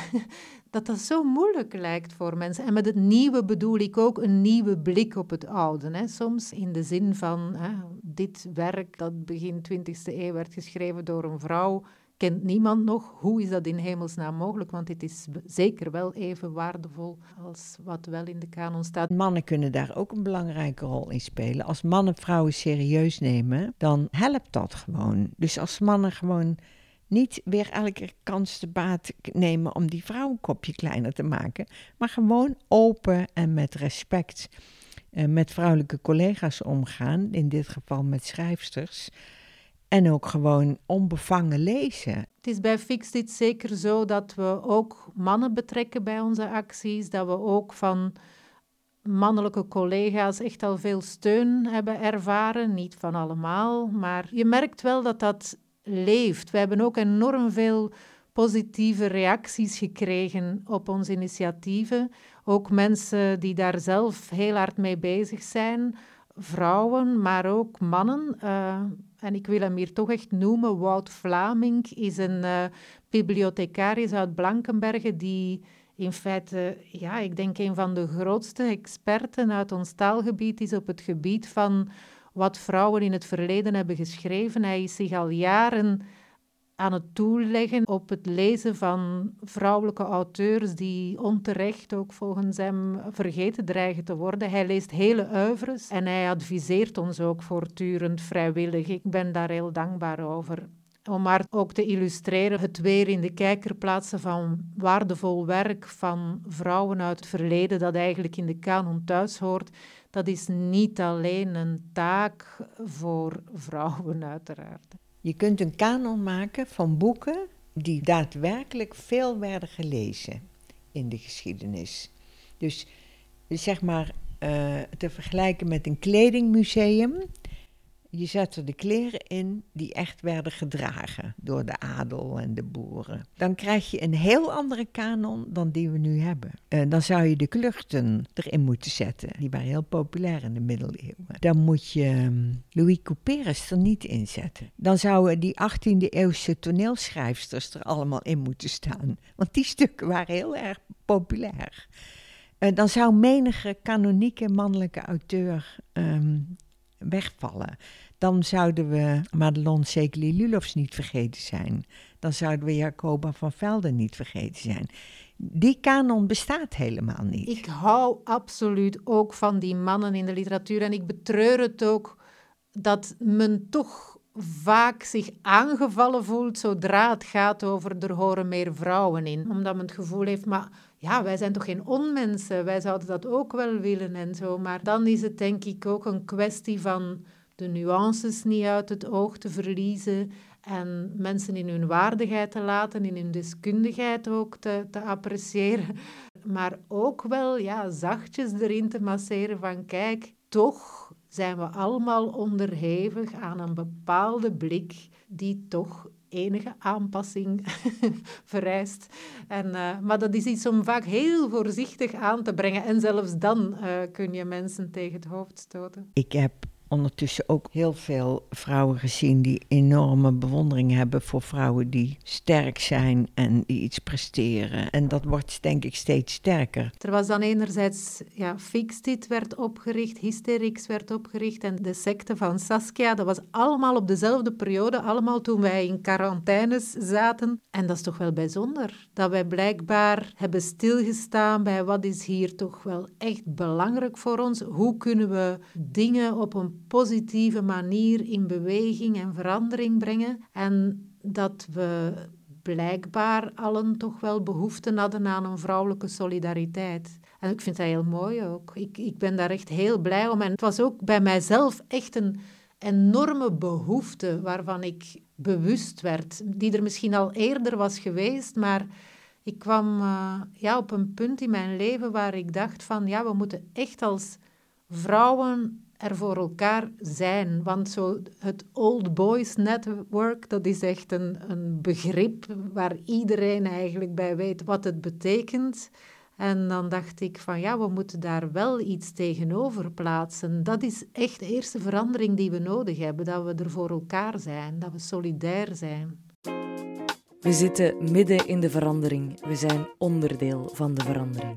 dat 0.70 0.86
dat 0.86 0.98
zo 0.98 1.22
moeilijk 1.22 1.74
lijkt 1.74 2.12
voor 2.12 2.36
mensen. 2.36 2.66
En 2.66 2.72
met 2.72 2.86
het 2.86 2.94
nieuwe 2.94 3.44
bedoel 3.44 3.78
ik 3.78 3.96
ook 3.96 4.18
een 4.18 4.40
nieuwe 4.40 4.78
blik 4.78 5.16
op 5.16 5.30
het 5.30 5.46
oude. 5.46 5.90
Hè. 5.90 6.08
Soms 6.08 6.52
in 6.52 6.72
de 6.72 6.82
zin 6.82 7.14
van 7.14 7.54
hè, 7.54 7.70
dit 8.02 8.46
werk 8.54 8.98
dat 8.98 9.24
begin 9.24 9.62
20e 9.72 9.92
eeuw 10.04 10.32
werd 10.32 10.54
geschreven 10.54 11.04
door 11.04 11.24
een 11.24 11.40
vrouw, 11.40 11.82
kent 12.16 12.42
niemand 12.42 12.84
nog. 12.84 13.14
Hoe 13.20 13.42
is 13.42 13.48
dat 13.48 13.66
in 13.66 13.76
hemelsnaam 13.76 14.34
mogelijk? 14.34 14.70
Want 14.70 14.86
dit 14.86 15.02
is 15.02 15.26
zeker 15.44 15.90
wel 15.90 16.12
even 16.12 16.52
waardevol 16.52 17.18
als 17.44 17.76
wat 17.84 18.06
wel 18.06 18.26
in 18.26 18.38
de 18.38 18.48
kanon 18.48 18.84
staat. 18.84 19.10
Mannen 19.10 19.44
kunnen 19.44 19.72
daar 19.72 19.96
ook 19.96 20.12
een 20.12 20.22
belangrijke 20.22 20.86
rol 20.86 21.10
in 21.10 21.20
spelen. 21.20 21.66
Als 21.66 21.82
mannen 21.82 22.16
vrouwen 22.16 22.52
serieus 22.52 23.18
nemen, 23.18 23.74
dan 23.76 24.08
helpt 24.10 24.52
dat 24.52 24.74
gewoon. 24.74 25.30
Dus 25.36 25.58
als 25.58 25.78
mannen 25.78 26.12
gewoon 26.12 26.56
niet 27.10 27.40
weer 27.44 27.70
elke 27.70 28.10
kans 28.22 28.58
te 28.58 28.66
baat 28.66 29.12
nemen 29.32 29.74
om 29.74 29.90
die 29.90 30.04
vrouw 30.04 30.30
een 30.30 30.40
kopje 30.40 30.72
kleiner 30.72 31.12
te 31.12 31.22
maken, 31.22 31.66
maar 31.96 32.08
gewoon 32.08 32.54
open 32.68 33.26
en 33.34 33.54
met 33.54 33.74
respect 33.74 34.48
uh, 35.12 35.24
met 35.24 35.50
vrouwelijke 35.50 36.00
collega's 36.02 36.62
omgaan, 36.62 37.28
in 37.32 37.48
dit 37.48 37.68
geval 37.68 38.02
met 38.02 38.24
schrijfsters. 38.24 39.08
En 39.88 40.10
ook 40.10 40.26
gewoon 40.26 40.78
onbevangen 40.86 41.58
lezen. 41.58 42.14
Het 42.14 42.46
is 42.46 42.60
bij 42.60 42.78
Fixit 42.78 43.30
zeker 43.30 43.76
zo 43.76 44.04
dat 44.04 44.34
we 44.34 44.60
ook 44.62 45.10
mannen 45.14 45.54
betrekken 45.54 46.04
bij 46.04 46.20
onze 46.20 46.48
acties. 46.48 47.10
Dat 47.10 47.26
we 47.26 47.38
ook 47.38 47.72
van 47.72 48.12
mannelijke 49.02 49.68
collega's 49.68 50.40
echt 50.40 50.62
al 50.62 50.78
veel 50.78 51.00
steun 51.00 51.66
hebben 51.66 52.00
ervaren. 52.00 52.74
Niet 52.74 52.94
van 52.94 53.14
allemaal, 53.14 53.86
maar 53.86 54.28
je 54.30 54.44
merkt 54.44 54.82
wel 54.82 55.02
dat 55.02 55.20
dat 55.20 55.58
leeft. 55.90 56.50
We 56.50 56.58
hebben 56.58 56.80
ook 56.80 56.96
enorm 56.96 57.50
veel 57.50 57.92
positieve 58.32 59.06
reacties 59.06 59.78
gekregen 59.78 60.62
op 60.66 60.88
onze 60.88 61.12
initiatieven. 61.12 62.10
Ook 62.44 62.70
mensen 62.70 63.40
die 63.40 63.54
daar 63.54 63.80
zelf 63.80 64.30
heel 64.30 64.54
hard 64.54 64.76
mee 64.76 64.98
bezig 64.98 65.42
zijn. 65.42 65.96
Vrouwen, 66.36 67.22
maar 67.22 67.46
ook 67.46 67.80
mannen. 67.80 68.36
Uh, 68.44 68.80
en 69.18 69.34
ik 69.34 69.46
wil 69.46 69.60
hem 69.60 69.76
hier 69.76 69.92
toch 69.92 70.10
echt 70.10 70.30
noemen. 70.30 70.78
Wout 70.78 71.10
Vlaming 71.10 71.90
is 71.90 72.16
een 72.16 72.44
uh, 72.44 72.64
bibliothecaris 73.10 74.12
uit 74.12 74.34
Blankenberge 74.34 75.16
die 75.16 75.62
in 76.00 76.12
feite, 76.12 76.76
ja, 76.92 77.18
ik 77.18 77.36
denk 77.36 77.58
een 77.58 77.74
van 77.74 77.94
de 77.94 78.06
grootste 78.06 78.62
experten 78.62 79.52
uit 79.52 79.72
ons 79.72 79.92
taalgebied 79.92 80.60
is 80.60 80.72
op 80.72 80.86
het 80.86 81.00
gebied 81.00 81.48
van 81.48 81.88
wat 82.32 82.58
vrouwen 82.58 83.02
in 83.02 83.12
het 83.12 83.24
verleden 83.24 83.74
hebben 83.74 83.96
geschreven. 83.96 84.64
Hij 84.64 84.82
is 84.82 84.94
zich 84.94 85.12
al 85.12 85.28
jaren 85.28 86.02
aan 86.80 86.92
het 86.92 87.14
toeleggen 87.14 87.88
op 87.88 88.08
het 88.08 88.26
lezen 88.26 88.76
van 88.76 89.30
vrouwelijke 89.40 90.02
auteurs 90.02 90.74
die 90.74 91.22
onterecht 91.22 91.94
ook 91.94 92.12
volgens 92.12 92.56
hem 92.56 93.00
vergeten 93.10 93.64
dreigen 93.64 94.04
te 94.04 94.16
worden. 94.16 94.50
Hij 94.50 94.66
leest 94.66 94.90
hele 94.90 95.28
oeuvres 95.34 95.88
en 95.88 96.06
hij 96.06 96.30
adviseert 96.30 96.98
ons 96.98 97.20
ook 97.20 97.42
voortdurend 97.42 98.20
vrijwillig. 98.20 98.86
Ik 98.86 99.02
ben 99.02 99.32
daar 99.32 99.50
heel 99.50 99.72
dankbaar 99.72 100.20
over. 100.20 100.68
Om 101.10 101.22
maar 101.22 101.44
ook 101.50 101.72
te 101.72 101.84
illustreren, 101.84 102.60
het 102.60 102.80
weer 102.80 103.08
in 103.08 103.20
de 103.20 103.32
kijker 103.32 103.74
plaatsen 103.74 104.20
van 104.20 104.58
waardevol 104.76 105.46
werk 105.46 105.86
van 105.86 106.42
vrouwen 106.46 107.00
uit 107.00 107.16
het 107.16 107.28
verleden 107.28 107.78
dat 107.78 107.94
eigenlijk 107.94 108.36
in 108.36 108.46
de 108.46 108.58
kanon 108.58 109.04
thuis 109.04 109.38
hoort 109.38 109.70
dat 110.10 110.28
is 110.28 110.46
niet 110.48 111.00
alleen 111.00 111.54
een 111.54 111.90
taak 111.92 112.56
voor 112.84 113.42
vrouwen, 113.66 114.24
uiteraard. 114.24 114.94
Je 115.20 115.34
kunt 115.34 115.60
een 115.60 115.76
kanon 115.76 116.22
maken 116.22 116.66
van 116.66 116.98
boeken 116.98 117.46
die 117.72 118.02
daadwerkelijk 118.02 118.94
veel 118.94 119.38
werden 119.38 119.68
gelezen 119.68 120.48
in 120.92 121.08
de 121.08 121.18
geschiedenis. 121.18 122.10
Dus 122.58 122.86
zeg 123.48 123.82
maar 123.82 124.14
uh, 124.40 124.80
te 124.98 125.10
vergelijken 125.10 125.68
met 125.68 125.86
een 125.86 125.98
kledingmuseum 125.98 127.14
je 128.10 128.26
zet 128.26 128.56
er 128.56 128.64
de 128.64 128.74
kleren 128.74 129.20
in 129.20 129.64
die 129.72 129.94
echt 129.94 130.20
werden 130.20 130.52
gedragen 130.52 131.34
door 131.36 131.64
de 131.64 131.78
adel 131.78 132.40
en 132.40 132.54
de 132.54 132.62
boeren. 132.62 133.24
Dan 133.34 133.54
krijg 133.54 133.90
je 133.90 134.02
een 134.02 134.14
heel 134.14 134.52
andere 134.52 134.84
kanon 134.84 135.44
dan 135.48 135.70
die 135.70 135.90
we 135.90 135.98
nu 135.98 136.20
hebben. 136.20 136.50
Uh, 136.68 136.82
dan 136.88 137.02
zou 137.02 137.24
je 137.24 137.36
de 137.36 137.46
kluchten 137.46 138.24
erin 138.34 138.60
moeten 138.60 138.90
zetten. 138.90 139.28
Die 139.38 139.50
waren 139.50 139.66
heel 139.66 139.82
populair 139.82 140.44
in 140.44 140.54
de 140.54 140.60
middeleeuwen. 140.60 141.26
Dan 141.38 141.58
moet 141.58 141.90
je 141.90 142.06
um, 142.06 142.62
Louis 142.70 142.98
Couperus 143.02 143.70
er 143.70 143.78
niet 143.78 144.04
in 144.04 144.28
zetten. 144.28 144.70
Dan 144.76 144.98
zouden 144.98 145.40
die 145.40 145.56
18e 145.62 146.08
eeuwse 146.08 146.58
toneelschrijfsters 146.58 147.74
er 147.74 147.82
allemaal 147.82 148.22
in 148.22 148.38
moeten 148.38 148.68
staan. 148.68 149.16
Want 149.36 149.54
die 149.54 149.64
stukken 149.64 150.06
waren 150.06 150.34
heel 150.34 150.56
erg 150.56 150.78
populair. 151.04 151.88
Uh, 152.58 152.70
dan 152.74 152.88
zou 152.88 153.14
menige 153.14 153.78
kanonieke 153.82 154.48
mannelijke 154.48 155.00
auteur 155.00 155.76
um, 155.92 156.56
wegvallen. 157.08 157.76
Dan 158.18 158.42
zouden 158.42 158.88
we 158.88 159.20
Madelon 159.36 159.84
Sekeli 159.84 160.36
Lulofs 160.36 160.74
niet 160.74 160.94
vergeten 160.94 161.40
zijn. 161.40 161.84
Dan 162.18 162.32
zouden 162.32 162.64
we 162.64 162.76
Jacoba 162.76 163.32
van 163.32 163.52
Velden 163.52 163.96
niet 163.96 164.16
vergeten 164.16 164.62
zijn. 164.62 164.86
Die 165.36 165.78
kanon 165.80 166.26
bestaat 166.26 166.74
helemaal 166.74 167.24
niet. 167.24 167.48
Ik 167.48 167.66
hou 167.66 168.18
absoluut 168.24 169.00
ook 169.04 169.34
van 169.34 169.58
die 169.58 169.74
mannen 169.74 170.14
in 170.14 170.26
de 170.26 170.32
literatuur. 170.32 170.82
En 170.82 170.92
ik 170.92 171.06
betreur 171.06 171.60
het 171.60 171.84
ook 171.84 172.16
dat 172.72 173.14
men 173.18 173.66
toch 173.70 174.18
vaak 174.42 175.02
zich 175.02 175.30
aangevallen 175.42 176.24
voelt 176.24 176.58
zodra 176.58 177.10
het 177.10 177.24
gaat 177.24 177.64
over 177.64 177.96
er 177.98 178.12
horen 178.12 178.48
meer 178.48 178.74
vrouwen 178.74 179.26
in. 179.26 179.50
Omdat 179.50 179.74
men 179.74 179.86
het 179.86 179.94
gevoel 179.94 180.24
heeft, 180.24 180.46
maar 180.46 180.68
ja, 180.96 181.22
wij 181.22 181.36
zijn 181.36 181.52
toch 181.52 181.64
geen 181.64 181.86
onmensen, 181.86 182.64
wij 182.64 182.80
zouden 182.80 183.06
dat 183.06 183.26
ook 183.26 183.52
wel 183.52 183.78
willen 183.78 184.14
en 184.14 184.34
zo. 184.34 184.58
Maar 184.58 184.82
dan 184.82 185.06
is 185.06 185.22
het 185.22 185.38
denk 185.38 185.64
ik 185.64 185.86
ook 185.86 186.06
een 186.06 186.24
kwestie 186.24 186.80
van 186.80 187.24
de 187.54 187.66
nuances 187.66 188.44
niet 188.44 188.64
uit 188.64 188.88
het 188.88 189.08
oog 189.10 189.38
te 189.38 189.48
verliezen 189.48 190.30
en 190.60 191.12
mensen 191.16 191.56
in 191.56 191.68
hun 191.68 191.86
waardigheid 191.86 192.50
te 192.50 192.60
laten, 192.60 193.04
in 193.04 193.16
hun 193.16 193.30
deskundigheid 193.30 194.28
ook 194.28 194.56
te, 194.56 194.86
te 194.90 195.00
appreciëren. 195.02 195.96
Maar 196.44 196.78
ook 196.88 197.22
wel 197.22 197.58
ja, 197.58 197.90
zachtjes 197.90 198.52
erin 198.52 198.88
te 198.88 199.00
masseren 199.00 199.58
van 199.58 199.84
kijk, 199.84 200.34
toch 200.48 201.12
zijn 201.30 201.56
we 201.56 201.64
allemaal 201.64 202.28
onderhevig 202.28 203.32
aan 203.32 203.60
een 203.60 203.74
bepaalde 203.74 204.52
blik 204.52 205.08
die 205.26 205.66
toch 205.68 206.10
enige 206.28 206.74
aanpassing 206.78 207.60
vereist. 208.52 209.06
En, 209.48 209.66
uh, 209.66 209.98
maar 209.98 210.18
dat 210.18 210.34
is 210.34 210.44
iets 210.44 210.66
om 210.66 210.84
vaak 210.84 211.04
heel 211.04 211.48
voorzichtig 211.48 212.14
aan 212.14 212.42
te 212.42 212.54
brengen. 212.54 212.84
En 212.84 213.00
zelfs 213.00 213.38
dan 213.38 213.76
uh, 213.80 214.00
kun 214.12 214.32
je 214.32 214.44
mensen 214.44 214.90
tegen 214.90 215.14
het 215.14 215.24
hoofd 215.24 215.58
stoten. 215.58 216.10
Ik 216.12 216.32
heb 216.32 216.52
ondertussen 216.90 217.44
ook 217.48 217.68
heel 217.70 217.92
veel 217.92 218.46
vrouwen 218.50 218.98
gezien 218.98 219.42
die 219.42 219.62
enorme 219.68 220.32
bewondering 220.32 220.92
hebben 220.92 221.22
voor 221.22 221.42
vrouwen 221.42 221.90
die 221.90 222.18
sterk 222.22 222.78
zijn 222.78 223.28
en 223.34 223.62
die 223.66 223.80
iets 223.80 223.98
presteren. 223.98 224.90
En 224.90 225.08
dat 225.08 225.24
wordt 225.24 225.62
denk 225.62 225.84
ik 225.84 225.94
steeds 225.94 226.32
sterker. 226.32 226.90
Er 226.98 227.10
was 227.10 227.26
dan 227.26 227.40
enerzijds, 227.40 228.22
ja, 228.32 228.58
Fixtit 228.58 229.26
werd 229.26 229.54
opgericht, 229.54 230.18
Hysterix 230.18 230.86
werd 230.86 231.10
opgericht 231.10 231.64
en 231.64 231.76
de 231.76 231.94
secte 231.94 232.36
van 232.36 232.58
Saskia. 232.58 233.14
Dat 233.14 233.26
was 233.26 233.40
allemaal 233.50 233.96
op 233.96 234.08
dezelfde 234.08 234.52
periode, 234.52 235.00
allemaal 235.00 235.40
toen 235.40 235.60
wij 235.60 235.86
in 235.86 236.00
quarantaines 236.00 236.90
zaten. 236.90 237.60
En 237.70 237.86
dat 237.86 237.96
is 237.96 238.02
toch 238.02 238.18
wel 238.18 238.32
bijzonder, 238.32 239.08
dat 239.12 239.30
wij 239.30 239.44
blijkbaar 239.44 240.32
hebben 240.34 240.62
stilgestaan 240.62 241.62
bij 241.62 241.84
wat 241.84 242.04
is 242.04 242.24
hier 242.24 242.56
toch 242.56 242.82
wel 242.82 243.08
echt 243.18 243.42
belangrijk 243.44 244.18
voor 244.18 244.38
ons. 244.38 244.60
Hoe 244.60 244.96
kunnen 244.96 245.30
we 245.30 245.58
dingen 245.74 246.36
op 246.36 246.54
een 246.54 246.79
positieve 246.88 247.62
manier 247.62 248.28
in 248.28 248.46
beweging 248.46 249.16
en 249.16 249.34
verandering 249.34 249.98
brengen. 249.98 250.44
En 250.52 251.04
dat 251.22 251.66
we 251.72 252.12
blijkbaar 252.62 253.52
allen 253.54 253.96
toch 253.96 254.20
wel 254.20 254.42
behoefte 254.42 254.92
hadden 254.94 255.26
aan 255.26 255.44
een 255.44 255.58
vrouwelijke 255.58 256.08
solidariteit. 256.08 257.18
En 257.38 257.50
ik 257.50 257.60
vind 257.60 257.76
dat 257.76 257.86
heel 257.86 258.04
mooi 258.04 258.44
ook. 258.44 258.70
Ik, 258.74 258.98
ik 258.98 259.18
ben 259.18 259.36
daar 259.36 259.50
echt 259.50 259.68
heel 259.68 259.98
blij 259.98 260.28
om. 260.28 260.40
En 260.40 260.50
het 260.50 260.60
was 260.60 260.80
ook 260.80 261.04
bij 261.04 261.20
mijzelf 261.20 261.82
echt 261.88 262.16
een 262.16 262.40
enorme 262.78 263.52
behoefte 263.52 264.40
waarvan 264.40 264.82
ik 264.82 265.20
bewust 265.34 266.00
werd, 266.00 266.42
die 266.44 266.72
er 266.72 266.82
misschien 266.82 267.14
al 267.14 267.32
eerder 267.32 267.76
was 267.76 267.98
geweest, 267.98 268.56
maar 268.56 268.86
ik 269.42 269.58
kwam 269.58 270.00
uh, 270.00 270.40
ja, 270.52 270.78
op 270.78 270.90
een 270.90 271.14
punt 271.14 271.40
in 271.40 271.50
mijn 271.50 271.76
leven 271.76 272.12
waar 272.12 272.34
ik 272.34 272.52
dacht 272.52 272.82
van 272.82 273.06
ja, 273.06 273.24
we 273.24 273.32
moeten 273.32 273.70
echt 273.72 274.02
als 274.02 274.36
vrouwen 274.88 275.84
er 276.00 276.16
voor 276.16 276.36
elkaar 276.36 276.90
zijn. 276.98 277.62
Want 277.62 277.88
zo 277.88 278.18
het 278.38 278.64
Old 278.72 279.14
Boys 279.14 279.56
Network, 279.56 280.48
dat 280.48 280.66
is 280.66 280.82
echt 280.82 281.12
een, 281.12 281.38
een 281.48 281.78
begrip 281.80 282.46
waar 282.72 282.96
iedereen 283.04 283.66
eigenlijk 283.66 284.14
bij 284.14 284.36
weet 284.36 284.64
wat 284.64 284.84
het 284.84 285.00
betekent. 285.00 285.90
En 286.36 286.68
dan 286.68 286.88
dacht 286.88 287.20
ik 287.20 287.38
van 287.38 287.60
ja, 287.60 287.78
we 287.78 287.88
moeten 287.88 288.20
daar 288.20 288.52
wel 288.52 288.80
iets 288.80 289.12
tegenover 289.12 289.90
plaatsen. 289.90 290.62
Dat 290.62 290.82
is 290.82 291.04
echt 291.12 291.38
de 291.40 291.46
eerste 291.46 291.80
verandering 291.80 292.36
die 292.36 292.50
we 292.50 292.58
nodig 292.58 292.98
hebben, 292.98 293.24
dat 293.24 293.44
we 293.44 293.54
er 293.54 293.70
voor 293.70 293.90
elkaar 293.90 294.38
zijn, 294.38 294.78
dat 294.78 294.92
we 294.92 294.98
solidair 294.98 295.74
zijn. 295.74 296.28
We 297.40 297.52
zitten 297.52 298.12
midden 298.12 298.46
in 298.46 298.60
de 298.60 298.70
verandering. 298.70 299.46
We 299.46 299.54
zijn 299.54 299.88
onderdeel 299.98 300.70
van 300.72 300.94
de 300.94 301.04
verandering. 301.04 301.56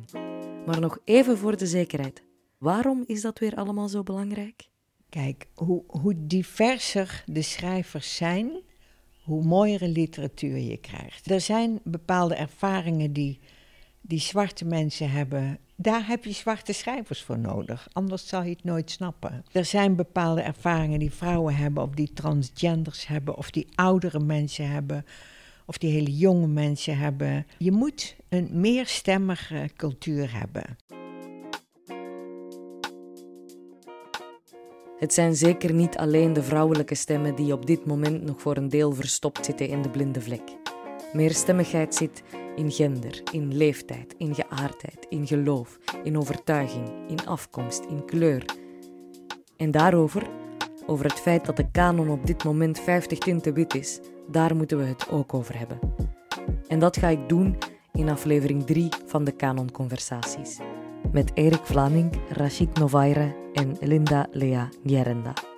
Maar 0.65 0.79
nog 0.79 0.97
even 1.03 1.38
voor 1.38 1.58
de 1.58 1.67
zekerheid. 1.67 2.23
Waarom 2.63 3.04
is 3.08 3.21
dat 3.21 3.39
weer 3.39 3.56
allemaal 3.56 3.88
zo 3.88 4.04
belangrijk? 4.04 4.69
Kijk, 5.10 5.47
hoe, 5.54 5.84
hoe 5.88 6.13
diverser 6.17 7.23
de 7.26 7.41
schrijvers 7.41 8.15
zijn, 8.15 8.52
hoe 9.23 9.43
mooiere 9.43 9.88
literatuur 9.88 10.58
je 10.58 10.78
krijgt. 10.78 11.32
Er 11.32 11.41
zijn 11.41 11.80
bepaalde 11.84 12.36
ervaringen 12.36 13.13
die, 13.13 13.39
die 14.02 14.19
zwarte 14.19 14.65
mensen 14.65 15.12
hebben. 15.12 15.60
Daar 15.76 16.08
heb 16.08 16.23
je 16.23 16.32
zwarte 16.32 16.73
schrijvers 16.73 17.23
voor 17.23 17.39
nodig, 17.39 17.88
anders 17.91 18.28
zal 18.28 18.43
je 18.43 18.49
het 18.49 18.63
nooit 18.63 18.91
snappen. 18.91 19.45
Er 19.52 19.65
zijn 19.65 19.95
bepaalde 19.95 20.41
ervaringen 20.41 20.99
die 20.99 21.13
vrouwen 21.13 21.56
hebben, 21.56 21.84
of 21.84 21.89
die 21.89 22.13
transgenders 22.13 23.08
hebben, 23.08 23.38
of 23.38 23.52
die 23.52 23.67
oudere 23.76 24.19
mensen 24.19 24.69
hebben, 24.69 25.06
of 25.65 25.78
die 25.78 25.91
hele 25.91 26.17
jonge 26.17 26.47
mensen 26.47 26.97
hebben. 26.97 27.47
Je 27.58 27.71
moet 27.71 28.15
een 28.30 28.49
meerstemmige 28.52 29.69
cultuur 29.76 30.38
hebben. 30.38 30.78
Het 35.04 35.13
zijn 35.13 35.36
zeker 35.36 35.74
niet 35.74 35.98
alleen 35.98 36.34
de 36.34 36.44
vrouwelijke 36.44 36.96
stemmen 36.96 37.36
die 37.36 37.54
op 37.54 37.66
dit 37.66 37.86
moment 37.86 38.24
nog 38.24 38.42
voor 38.42 38.58
een 38.58 38.70
deel 38.70 38.94
verstopt 38.94 39.46
zitten 39.46 39.68
in 39.68 39.82
de 39.82 39.89
blinde 39.89 40.22
vlek. 40.22 40.42
Meerstemmigheid 41.13 41.96
zit 41.96 42.24
in 42.56 42.72
gender, 42.72 43.22
in 43.32 43.56
leeftijd, 43.56 44.16
in 44.18 44.36
geaardheid, 44.36 45.06
in 45.10 45.28
geloof, 45.28 45.80
in 46.04 46.18
overtuiging, 46.18 46.89
in 47.08 47.26
afkomst, 47.26 47.86
in 47.89 48.06
kleur. 48.06 48.46
En 49.58 49.72
daarover, 49.72 50.28
over 50.86 51.06
het 51.06 51.20
feit 51.20 51.46
dat 51.46 51.58
de 51.58 51.72
kanon 51.72 52.10
op 52.10 52.28
dit 52.28 52.44
moment 52.44 52.80
50 52.80 53.18
tinten 53.18 53.54
wit 53.54 53.76
is, 53.76 54.00
daar 54.32 54.56
moeten 54.56 54.78
we 54.78 54.84
het 54.84 55.10
ook 55.10 55.34
over 55.34 55.58
hebben. 55.58 55.80
En 56.68 56.80
dat 56.80 56.98
ga 56.98 57.08
ik 57.08 57.30
doen 57.30 57.58
in 57.94 58.10
aflevering 58.10 58.66
3 58.66 58.89
van 59.06 59.24
de 59.24 59.36
Canon 59.36 59.72
Conversaties 59.72 60.60
met 61.12 61.32
Erik 61.34 61.66
Vlaming, 61.66 62.12
Rachid 62.30 62.78
Novaire 62.78 63.36
en 63.54 63.78
Linda 63.80 64.28
Lea 64.32 64.70
Njerenda. 64.84 65.53